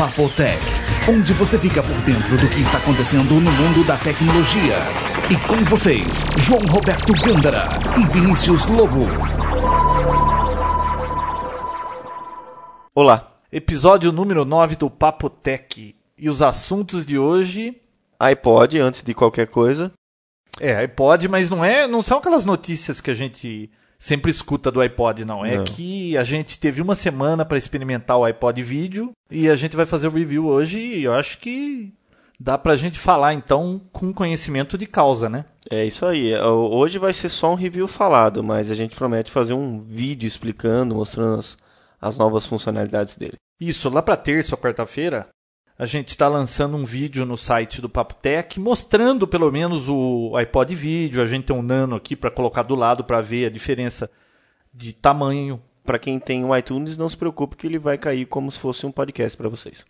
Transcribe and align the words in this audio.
Papotec, 0.00 0.58
onde 1.10 1.34
você 1.34 1.58
fica 1.58 1.82
por 1.82 1.94
dentro 2.06 2.34
do 2.38 2.48
que 2.48 2.62
está 2.62 2.78
acontecendo 2.78 3.34
no 3.34 3.52
mundo 3.52 3.86
da 3.86 3.98
tecnologia. 3.98 4.76
E 5.28 5.36
com 5.46 5.62
vocês, 5.64 6.24
João 6.38 6.62
Roberto 6.70 7.12
Gândara 7.22 7.68
e 7.98 8.06
Vinícius 8.06 8.64
Lobo. 8.64 9.04
Olá, 12.94 13.42
Episódio 13.52 14.10
número 14.10 14.46
9 14.46 14.76
do 14.76 14.88
Papotec. 14.88 15.94
E 16.16 16.30
os 16.30 16.40
assuntos 16.40 17.04
de 17.04 17.18
hoje. 17.18 17.76
iPod 18.18 18.80
antes 18.80 19.02
de 19.02 19.12
qualquer 19.12 19.48
coisa. 19.48 19.92
É, 20.58 20.76
iPod, 20.76 21.28
mas 21.28 21.50
não 21.50 21.62
é, 21.62 21.86
não 21.86 22.00
são 22.00 22.16
aquelas 22.16 22.46
notícias 22.46 23.02
que 23.02 23.10
a 23.10 23.14
gente 23.14 23.70
sempre 24.00 24.30
escuta 24.30 24.70
do 24.70 24.80
iPod, 24.80 25.24
não. 25.26 25.44
É 25.44 25.58
Não. 25.58 25.64
que 25.64 26.16
a 26.16 26.24
gente 26.24 26.58
teve 26.58 26.80
uma 26.80 26.94
semana 26.94 27.44
para 27.44 27.58
experimentar 27.58 28.16
o 28.16 28.24
iPod 28.24 28.60
vídeo 28.62 29.12
e 29.30 29.48
a 29.48 29.54
gente 29.54 29.76
vai 29.76 29.84
fazer 29.84 30.08
o 30.08 30.10
review 30.10 30.46
hoje 30.46 30.80
e 30.80 31.04
eu 31.04 31.12
acho 31.12 31.38
que 31.38 31.92
dá 32.40 32.56
pra 32.56 32.74
gente 32.74 32.98
falar 32.98 33.34
então 33.34 33.80
com 33.92 34.12
conhecimento 34.14 34.78
de 34.78 34.86
causa, 34.86 35.28
né? 35.28 35.44
É 35.70 35.84
isso 35.84 36.06
aí. 36.06 36.32
É, 36.32 36.42
Hoje 36.42 36.98
vai 36.98 37.12
ser 37.12 37.28
só 37.28 37.52
um 37.52 37.56
review 37.56 37.86
falado, 37.86 38.42
mas 38.42 38.70
a 38.70 38.74
gente 38.74 38.96
promete 38.96 39.30
fazer 39.30 39.52
um 39.52 39.82
vídeo 39.82 40.26
explicando, 40.26 40.94
mostrando 40.94 41.38
as, 41.38 41.58
as 42.00 42.16
novas 42.16 42.46
funcionalidades 42.46 43.14
dele. 43.16 43.34
Isso, 43.60 43.90
lá 43.90 44.00
pra 44.00 44.16
terça 44.16 44.54
ou 44.54 44.58
quarta-feira, 44.60 45.28
a 45.80 45.86
gente 45.86 46.08
está 46.08 46.28
lançando 46.28 46.76
um 46.76 46.84
vídeo 46.84 47.24
no 47.24 47.38
site 47.38 47.80
do 47.80 47.88
Papotec 47.88 48.60
mostrando 48.60 49.26
pelo 49.26 49.50
menos 49.50 49.88
o 49.88 50.36
iPod 50.36 50.74
vídeo. 50.74 51.22
A 51.22 51.26
gente 51.26 51.46
tem 51.46 51.56
um 51.56 51.62
nano 51.62 51.96
aqui 51.96 52.14
para 52.14 52.30
colocar 52.30 52.62
do 52.64 52.74
lado 52.74 53.02
para 53.02 53.22
ver 53.22 53.46
a 53.46 53.50
diferença 53.50 54.10
de 54.74 54.92
tamanho. 54.92 55.58
Para 55.82 55.98
quem 55.98 56.18
tem 56.20 56.44
o 56.44 56.54
iTunes, 56.54 56.98
não 56.98 57.08
se 57.08 57.16
preocupe 57.16 57.56
que 57.56 57.66
ele 57.66 57.78
vai 57.78 57.96
cair 57.96 58.26
como 58.26 58.52
se 58.52 58.58
fosse 58.58 58.84
um 58.84 58.92
podcast 58.92 59.34
para 59.38 59.48
vocês. 59.48 59.82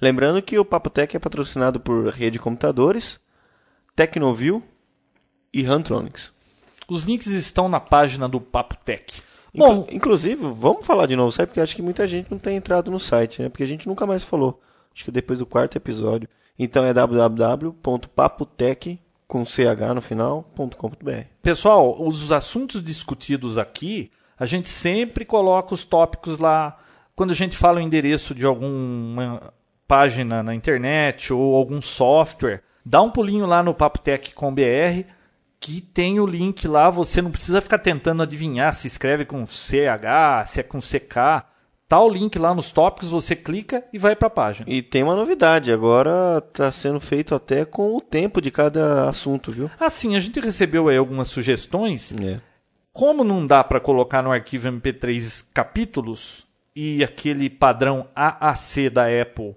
Lembrando 0.00 0.40
que 0.40 0.56
o 0.56 0.64
Papotec 0.64 1.16
é 1.16 1.18
patrocinado 1.18 1.80
por 1.80 2.06
Rede 2.10 2.38
Computadores, 2.38 3.18
Tecnovil 3.96 4.62
e 5.52 5.64
Rantronics. 5.64 6.30
Os 6.88 7.02
links 7.02 7.26
estão 7.26 7.68
na 7.68 7.80
página 7.80 8.28
do 8.28 8.40
Papotec. 8.40 9.20
Inclu- 9.52 9.68
Bom, 9.74 9.86
inclusive, 9.90 10.40
vamos 10.54 10.86
falar 10.86 11.06
de 11.06 11.16
novo 11.16 11.30
o 11.30 11.32
site, 11.32 11.48
porque 11.48 11.60
acho 11.60 11.74
que 11.74 11.82
muita 11.82 12.06
gente 12.06 12.30
não 12.30 12.38
tem 12.38 12.56
entrado 12.56 12.92
no 12.92 13.00
site, 13.00 13.42
né? 13.42 13.48
Porque 13.48 13.64
a 13.64 13.66
gente 13.66 13.88
nunca 13.88 14.06
mais 14.06 14.22
falou. 14.22 14.62
Acho 14.94 15.04
que 15.04 15.10
depois 15.10 15.38
do 15.38 15.46
quarto 15.46 15.76
episódio. 15.76 16.28
Então 16.58 16.84
é 16.84 16.92
www.papotec 16.92 19.00
com 19.26 19.46
ch 19.46 19.60
no 19.94 20.02
final.com.br. 20.02 21.24
pessoal, 21.42 21.96
os 22.02 22.32
assuntos 22.32 22.82
discutidos 22.82 23.56
aqui, 23.56 24.10
a 24.38 24.44
gente 24.44 24.68
sempre 24.68 25.24
coloca 25.24 25.72
os 25.72 25.84
tópicos 25.84 26.38
lá. 26.38 26.78
Quando 27.16 27.30
a 27.30 27.34
gente 27.34 27.56
fala 27.56 27.78
o 27.78 27.82
endereço 27.82 28.34
de 28.34 28.44
alguma 28.44 29.54
página 29.88 30.42
na 30.42 30.54
internet 30.54 31.32
ou 31.32 31.56
algum 31.56 31.80
software, 31.80 32.62
dá 32.84 33.00
um 33.00 33.10
pulinho 33.10 33.46
lá 33.46 33.62
no 33.62 33.72
papotec.com.br 33.72 35.22
que 35.62 35.80
tem 35.80 36.18
o 36.18 36.26
link 36.26 36.66
lá, 36.66 36.90
você 36.90 37.22
não 37.22 37.30
precisa 37.30 37.60
ficar 37.60 37.78
tentando 37.78 38.24
adivinhar 38.24 38.74
se 38.74 38.88
escreve 38.88 39.24
com 39.24 39.46
CH, 39.46 40.44
se 40.46 40.58
é 40.58 40.62
com 40.64 40.80
CK. 40.80 41.46
Tá 41.92 42.00
o 42.00 42.08
link 42.08 42.38
lá 42.38 42.54
nos 42.54 42.72
tópicos, 42.72 43.10
você 43.10 43.36
clica 43.36 43.84
e 43.92 43.98
vai 43.98 44.16
para 44.16 44.28
a 44.28 44.30
página. 44.30 44.64
E 44.66 44.80
tem 44.80 45.02
uma 45.02 45.14
novidade, 45.14 45.70
agora 45.70 46.38
está 46.38 46.72
sendo 46.72 46.98
feito 46.98 47.34
até 47.34 47.66
com 47.66 47.94
o 47.94 48.00
tempo 48.00 48.40
de 48.40 48.50
cada 48.50 49.10
assunto, 49.10 49.52
viu? 49.52 49.70
Assim, 49.78 50.16
a 50.16 50.18
gente 50.18 50.40
recebeu 50.40 50.88
aí 50.88 50.96
algumas 50.96 51.28
sugestões 51.28 52.14
É. 52.14 52.40
Como 52.94 53.22
não 53.22 53.46
dá 53.46 53.62
para 53.62 53.78
colocar 53.78 54.22
no 54.22 54.32
arquivo 54.32 54.70
MP3 54.70 55.44
capítulos 55.52 56.46
e 56.74 57.04
aquele 57.04 57.50
padrão 57.50 58.08
AAC 58.16 58.88
da 58.90 59.04
Apple 59.08 59.54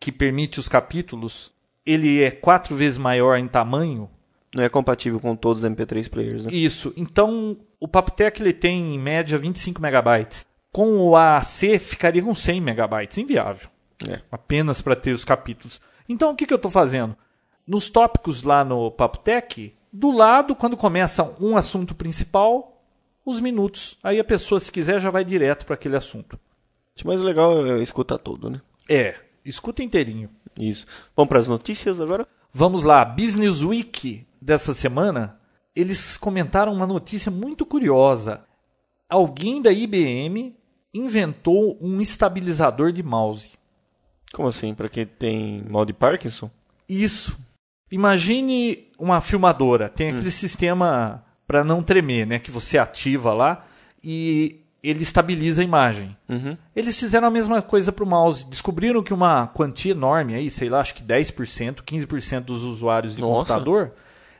que 0.00 0.10
permite 0.10 0.58
os 0.58 0.68
capítulos, 0.68 1.52
ele 1.86 2.24
é 2.24 2.32
quatro 2.32 2.74
vezes 2.74 2.98
maior 2.98 3.38
em 3.38 3.46
tamanho. 3.46 4.10
Não 4.52 4.64
é 4.64 4.68
compatível 4.68 5.20
com 5.20 5.36
todos 5.36 5.62
os 5.62 5.70
MP3 5.70 6.10
players, 6.10 6.44
né? 6.44 6.52
Isso. 6.52 6.92
Então, 6.96 7.56
o 7.78 7.86
Papotec 7.86 8.42
ele 8.42 8.52
tem 8.52 8.96
em 8.96 8.98
média 8.98 9.38
25 9.38 9.80
megabytes. 9.80 10.44
Com 10.72 10.96
o 10.96 11.14
AAC 11.14 11.78
ficaria 11.78 12.22
com 12.22 12.34
100 12.34 12.60
megabytes, 12.60 13.18
inviável 13.18 13.68
É. 14.08 14.20
apenas 14.30 14.80
para 14.80 14.96
ter 14.96 15.10
os 15.12 15.24
capítulos. 15.24 15.80
Então 16.08 16.30
o 16.30 16.34
que, 16.34 16.46
que 16.46 16.52
eu 16.52 16.56
estou 16.56 16.70
fazendo? 16.70 17.14
Nos 17.66 17.90
tópicos 17.90 18.42
lá 18.42 18.64
no 18.64 18.90
Papotec, 18.90 19.74
do 19.92 20.10
lado, 20.10 20.56
quando 20.56 20.76
começa 20.76 21.34
um 21.38 21.56
assunto 21.56 21.94
principal, 21.94 22.82
os 23.24 23.40
minutos. 23.40 23.98
Aí 24.02 24.18
a 24.18 24.24
pessoa, 24.24 24.58
se 24.58 24.72
quiser, 24.72 25.00
já 25.00 25.10
vai 25.10 25.24
direto 25.24 25.66
para 25.66 25.74
aquele 25.74 25.96
assunto. 25.96 26.40
O 27.04 27.10
legal 27.12 27.66
é 27.66 27.82
escutar 27.82 28.18
tudo, 28.18 28.50
né? 28.50 28.60
É, 28.88 29.16
escuta 29.44 29.82
inteirinho. 29.82 30.30
Isso. 30.58 30.86
Vamos 31.16 31.28
para 31.28 31.38
as 31.38 31.48
notícias 31.48 32.00
agora? 32.00 32.26
Vamos 32.52 32.82
lá, 32.82 33.04
Business 33.04 33.62
Week 33.62 34.26
dessa 34.40 34.74
semana, 34.74 35.40
eles 35.74 36.16
comentaram 36.18 36.72
uma 36.72 36.86
notícia 36.86 37.30
muito 37.30 37.64
curiosa. 37.64 38.44
Alguém 39.08 39.62
da 39.62 39.72
IBM 39.72 40.54
inventou 40.94 41.78
um 41.80 42.00
estabilizador 42.00 42.92
de 42.92 43.02
mouse. 43.02 43.50
Como 44.32 44.48
assim? 44.48 44.74
Para 44.74 44.88
quem 44.88 45.06
tem 45.06 45.64
mal 45.68 45.84
de 45.84 45.92
Parkinson? 45.92 46.50
Isso. 46.88 47.38
Imagine 47.90 48.88
uma 48.98 49.20
filmadora, 49.20 49.88
tem 49.88 50.10
aquele 50.10 50.30
sistema 50.30 51.22
para 51.46 51.62
não 51.62 51.82
tremer, 51.82 52.26
né, 52.26 52.38
que 52.38 52.50
você 52.50 52.78
ativa 52.78 53.34
lá 53.34 53.64
e 54.02 54.62
ele 54.82 55.02
estabiliza 55.02 55.62
a 55.62 55.64
imagem. 55.64 56.16
Uhum. 56.28 56.56
Eles 56.74 56.98
fizeram 56.98 57.28
a 57.28 57.30
mesma 57.30 57.62
coisa 57.62 57.92
para 57.92 58.02
o 58.02 58.06
mouse. 58.06 58.46
Descobriram 58.46 59.02
que 59.02 59.14
uma 59.14 59.46
quantia 59.46 59.92
enorme 59.92 60.34
aí, 60.34 60.50
sei 60.50 60.68
lá, 60.68 60.80
acho 60.80 60.94
que 60.94 61.04
10%, 61.04 61.82
15% 61.82 62.40
dos 62.40 62.64
usuários 62.64 63.14
de 63.14 63.20
Nossa. 63.20 63.52
computador, 63.52 63.92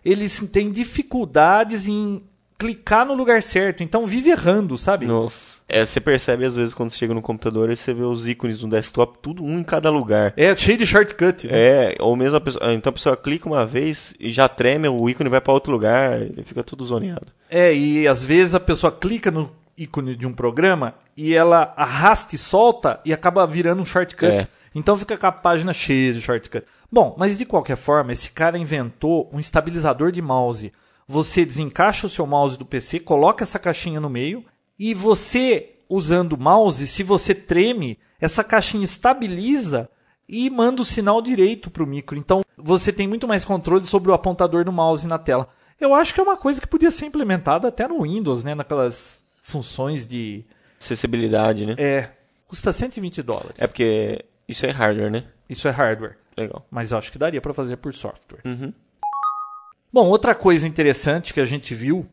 eles 0.05 0.41
têm 0.51 0.73
dificuldades 0.73 1.87
em 1.87 2.21
clicar 2.59 3.07
no 3.07 3.15
lugar 3.15 3.43
certo, 3.43 3.83
então 3.83 4.07
vive 4.07 4.31
errando, 4.31 4.79
sabe? 4.79 5.07
Nossa. 5.07 5.62
É, 5.73 5.87
você 5.87 5.99
percebe 6.03 6.45
às 6.45 6.55
vezes 6.55 6.75
quando 6.75 6.91
você 6.91 6.99
chega 6.99 7.15
no 7.15 7.23
computador 7.23 7.71
e 7.71 7.77
você 7.77 7.95
vê 7.95 8.03
os 8.03 8.29
ícones 8.29 8.63
no 8.63 8.69
desktop, 8.69 9.17
tudo 9.23 9.43
um 9.43 9.61
em 9.61 9.63
cada 9.63 9.89
lugar. 9.89 10.35
É 10.37 10.55
cheio 10.55 10.77
de 10.77 10.85
shortcut. 10.85 11.47
né? 11.47 11.53
É, 11.53 11.97
ou 11.99 12.15
mesmo 12.15 12.37
a 12.37 12.41
pessoa. 12.43 12.75
Então 12.75 12.91
a 12.91 12.93
pessoa 12.93 13.17
clica 13.17 13.49
uma 13.49 13.65
vez 13.65 14.13
e 14.21 14.31
já 14.31 14.51
treme, 14.51 14.87
o 14.87 15.09
ícone 15.09 15.31
vai 15.31 15.41
para 15.41 15.55
outro 15.55 15.73
lugar 15.73 16.21
e 16.21 16.43
fica 16.45 16.63
tudo 16.63 16.85
zoneado. 16.85 17.29
É, 17.49 17.75
e 17.75 18.07
às 18.07 18.23
vezes 18.23 18.55
a 18.55 18.61
pessoa 18.61 18.93
clica 18.93 19.31
no 19.31 19.51
ícone 19.75 20.15
de 20.15 20.27
um 20.27 20.33
programa 20.35 20.95
e 21.17 21.35
ela 21.35 21.73
arrasta 21.75 22.35
e 22.35 22.39
solta 22.39 23.01
e 23.03 23.11
acaba 23.11 23.47
virando 23.47 23.81
um 23.81 23.87
shortcut. 23.87 24.41
É. 24.41 24.47
Então 24.75 24.95
fica 24.95 25.17
com 25.17 25.27
a 25.27 25.33
página 25.33 25.73
cheia 25.73 26.13
de 26.13 26.21
shortcut. 26.21 26.67
Bom, 26.91 27.15
mas 27.17 27.39
de 27.39 27.47
qualquer 27.47 27.77
forma, 27.77 28.13
esse 28.13 28.31
cara 28.31 28.59
inventou 28.59 29.31
um 29.33 29.41
estabilizador 29.41 30.13
de 30.13 30.21
mouse. 30.21 30.71
Você 31.09 31.47
desencaixa 31.47 32.07
o 32.07 32.11
seu 32.11 32.27
mouse 32.27 32.59
do 32.59 32.67
PC, 32.67 33.01
coloca 33.01 33.43
essa 33.43 33.59
caixinha 33.59 33.99
no 33.99 34.11
meio 34.11 34.45
e 34.79 34.95
você, 34.95 35.75
usando 35.89 36.35
o 36.35 36.41
mouse, 36.41 36.87
se 36.87 37.03
você 37.03 37.35
treme, 37.35 37.99
essa 38.21 38.43
caixinha 38.43 38.85
estabiliza 38.85 39.89
e 40.29 40.49
manda 40.49 40.83
o 40.83 40.85
sinal 40.85 41.21
direito 41.21 41.71
para 41.71 41.83
o 41.83 41.87
micro. 41.87 42.19
Então 42.19 42.43
você 42.57 42.93
tem 42.93 43.07
muito 43.07 43.29
mais 43.29 43.45
controle 43.45 43.85
sobre 43.85 44.11
o 44.11 44.15
apontador 44.15 44.65
do 44.65 44.73
mouse 44.73 45.07
na 45.07 45.19
tela. 45.19 45.49
Eu 45.81 45.95
acho 45.95 46.15
que 46.15 46.21
é 46.21 46.23
uma 46.23 46.37
coisa 46.37 46.61
que 46.61 46.67
podia 46.67 46.91
ser 46.91 47.07
implementada 47.07 47.69
até 47.69 47.89
no 47.89 48.03
Windows, 48.03 48.45
né? 48.45 48.55
Naquelas 48.55 49.23
funções 49.43 50.07
de. 50.07 50.45
Acessibilidade, 50.81 51.67
né? 51.67 51.75
É. 51.79 52.11
Custa 52.47 52.73
120 52.73 53.23
dólares. 53.23 53.55
É 53.59 53.67
porque 53.67 54.25
isso 54.47 54.65
é 54.65 54.71
hardware, 54.71 55.11
né? 55.11 55.25
Isso 55.49 55.67
é 55.67 55.71
hardware. 55.71 56.17
Legal. 56.37 56.65
Mas 56.71 56.93
eu 56.93 56.99
acho 56.99 57.11
que 57.11 57.19
daria 57.19 57.41
para 57.41 57.53
fazer 57.53 57.77
por 57.77 57.93
software. 57.93 58.41
Uhum. 58.45 58.73
Bom, 59.93 60.07
outra 60.09 60.35
coisa 60.35 60.67
interessante 60.67 61.35
que 61.35 61.41
a 61.41 61.45
gente 61.45 61.75
viu 61.75 62.07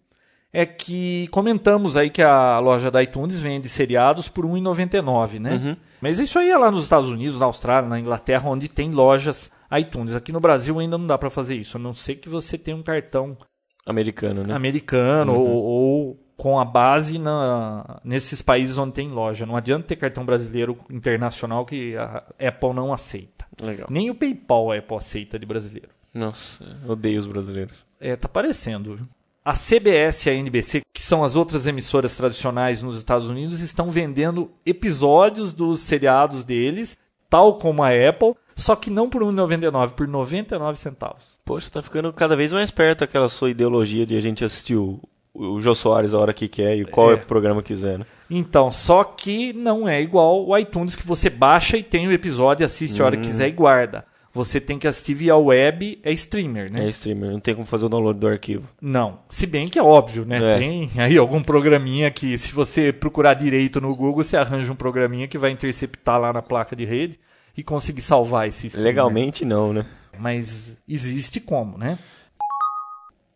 é 0.51 0.65
que 0.65 1.27
comentamos 1.29 1.95
aí 1.95 2.09
que 2.09 2.21
a 2.21 2.59
loja 2.59 2.89
da 2.89 3.03
iTunes 3.03 3.39
vende 3.39 3.69
seriados 3.69 4.27
por 4.27 4.45
R$ 4.45 4.51
1,99, 4.59 5.39
né? 5.39 5.53
Uhum. 5.53 5.77
Mas 6.01 6.19
isso 6.19 6.39
aí 6.39 6.49
é 6.49 6.57
lá 6.57 6.71
nos 6.71 6.83
Estados 6.83 7.09
Unidos, 7.09 7.37
na 7.37 7.45
Austrália, 7.45 7.87
na 7.87 7.99
Inglaterra, 7.99 8.49
onde 8.49 8.67
tem 8.67 8.91
lojas 8.91 9.51
iTunes. 9.77 10.15
Aqui 10.15 10.31
no 10.31 10.39
Brasil 10.39 10.79
ainda 10.79 10.97
não 10.97 11.05
dá 11.05 11.17
para 11.17 11.29
fazer 11.29 11.55
isso, 11.55 11.77
a 11.77 11.79
não 11.79 11.93
ser 11.93 12.15
que 12.15 12.27
você 12.27 12.57
tenha 12.57 12.75
um 12.75 12.81
cartão 12.81 13.37
Americano, 13.85 14.43
né? 14.43 14.53
americano 14.53 15.33
Uhum. 15.33 15.39
ou, 15.39 15.63
ou 15.63 16.29
com 16.35 16.57
a 16.57 16.63
base 16.63 17.19
na, 17.19 17.99
nesses 18.03 18.41
países 18.41 18.77
onde 18.77 18.93
tem 18.93 19.09
loja. 19.09 19.45
Não 19.45 19.57
adianta 19.57 19.87
ter 19.87 19.97
cartão 19.97 20.25
brasileiro 20.25 20.77
internacional 20.89 21.65
que 21.65 21.97
a 21.97 22.23
Apple 22.39 22.73
não 22.73 22.93
aceita. 22.93 23.45
Legal. 23.61 23.87
Nem 23.91 24.09
o 24.09 24.15
PayPal 24.15 24.71
a 24.71 24.77
Apple 24.77 24.95
aceita 24.95 25.37
de 25.37 25.45
brasileiro. 25.45 25.89
Nossa, 26.13 26.63
odeio 26.87 27.19
os 27.19 27.25
brasileiros. 27.25 27.85
É, 27.99 28.15
tá 28.15 28.29
parecendo, 28.29 28.95
viu? 28.95 29.05
A 29.43 29.53
CBS 29.53 30.25
e 30.25 30.29
a 30.29 30.33
NBC, 30.33 30.81
que 30.93 31.01
são 31.01 31.23
as 31.23 31.35
outras 31.35 31.65
emissoras 31.65 32.15
tradicionais 32.15 32.81
nos 32.83 32.97
Estados 32.97 33.29
Unidos, 33.29 33.61
estão 33.61 33.89
vendendo 33.89 34.51
episódios 34.65 35.53
dos 35.53 35.79
seriados 35.79 36.43
deles, 36.43 36.97
tal 37.29 37.57
como 37.57 37.81
a 37.83 37.89
Apple, 37.89 38.35
só 38.55 38.75
que 38.75 38.89
não 38.89 39.09
por 39.09 39.23
R$ 39.23 39.29
1,99, 39.31 39.91
por 39.91 40.07
99 40.07 40.77
centavos. 40.77 41.37
Poxa, 41.45 41.69
tá 41.71 41.81
ficando 41.81 42.11
cada 42.11 42.35
vez 42.35 42.51
mais 42.51 42.69
perto 42.69 43.03
aquela 43.03 43.29
sua 43.29 43.49
ideologia 43.49 44.05
de 44.05 44.15
a 44.17 44.19
gente 44.19 44.43
assistir 44.43 44.75
o, 44.75 44.99
o 45.33 45.61
Jô 45.61 45.73
Soares 45.73 46.13
a 46.13 46.19
hora 46.19 46.33
que 46.33 46.47
quer 46.49 46.75
e 46.77 46.83
qual 46.83 47.11
é, 47.11 47.13
É. 47.13 47.17
o 47.17 47.25
programa 47.25 47.63
quiser, 47.63 47.97
né? 47.97 48.05
Então, 48.29 48.69
só 48.69 49.03
que 49.03 49.53
não 49.53 49.87
é 49.87 50.01
igual 50.01 50.45
o 50.45 50.55
iTunes 50.57 50.95
que 50.95 51.07
você 51.07 51.29
baixa 51.29 51.77
e 51.77 51.81
tem 51.83 52.07
o 52.07 52.11
episódio, 52.11 52.65
assiste 52.65 53.01
a 53.01 53.05
hora 53.05 53.15
que 53.17 53.23
quiser 53.27 53.47
e 53.47 53.51
guarda. 53.51 54.05
Você 54.31 54.61
tem 54.61 54.77
que 54.77 54.87
assistir 54.87 55.15
via 55.15 55.35
web, 55.35 55.99
é 56.03 56.11
streamer, 56.11 56.71
né? 56.71 56.85
É 56.85 56.89
streamer, 56.89 57.31
não 57.31 57.39
tem 57.39 57.55
como 57.55 57.65
fazer 57.65 57.85
o 57.85 57.89
download 57.89 58.19
do 58.19 58.27
arquivo. 58.27 58.67
Não. 58.79 59.19
Se 59.27 59.47
bem 59.47 59.67
que 59.67 59.79
é 59.79 59.83
óbvio, 59.83 60.23
né? 60.25 60.55
É. 60.55 60.57
Tem 60.57 60.89
aí 60.97 61.17
algum 61.17 61.41
programinha 61.41 62.11
que, 62.11 62.37
se 62.37 62.53
você 62.53 62.93
procurar 62.93 63.33
direito 63.33 63.81
no 63.81 63.95
Google, 63.95 64.23
você 64.23 64.37
arranja 64.37 64.71
um 64.71 64.75
programinha 64.75 65.27
que 65.27 65.37
vai 65.37 65.49
interceptar 65.51 66.19
lá 66.19 66.31
na 66.31 66.41
placa 66.41 66.75
de 66.75 66.85
rede 66.85 67.19
e 67.57 67.63
conseguir 67.63 68.01
salvar 68.01 68.47
esse 68.47 68.67
streamer. 68.67 68.91
Legalmente 68.91 69.43
não, 69.43 69.73
né? 69.73 69.85
Mas 70.17 70.77
existe 70.87 71.39
como, 71.39 71.77
né? 71.77 71.97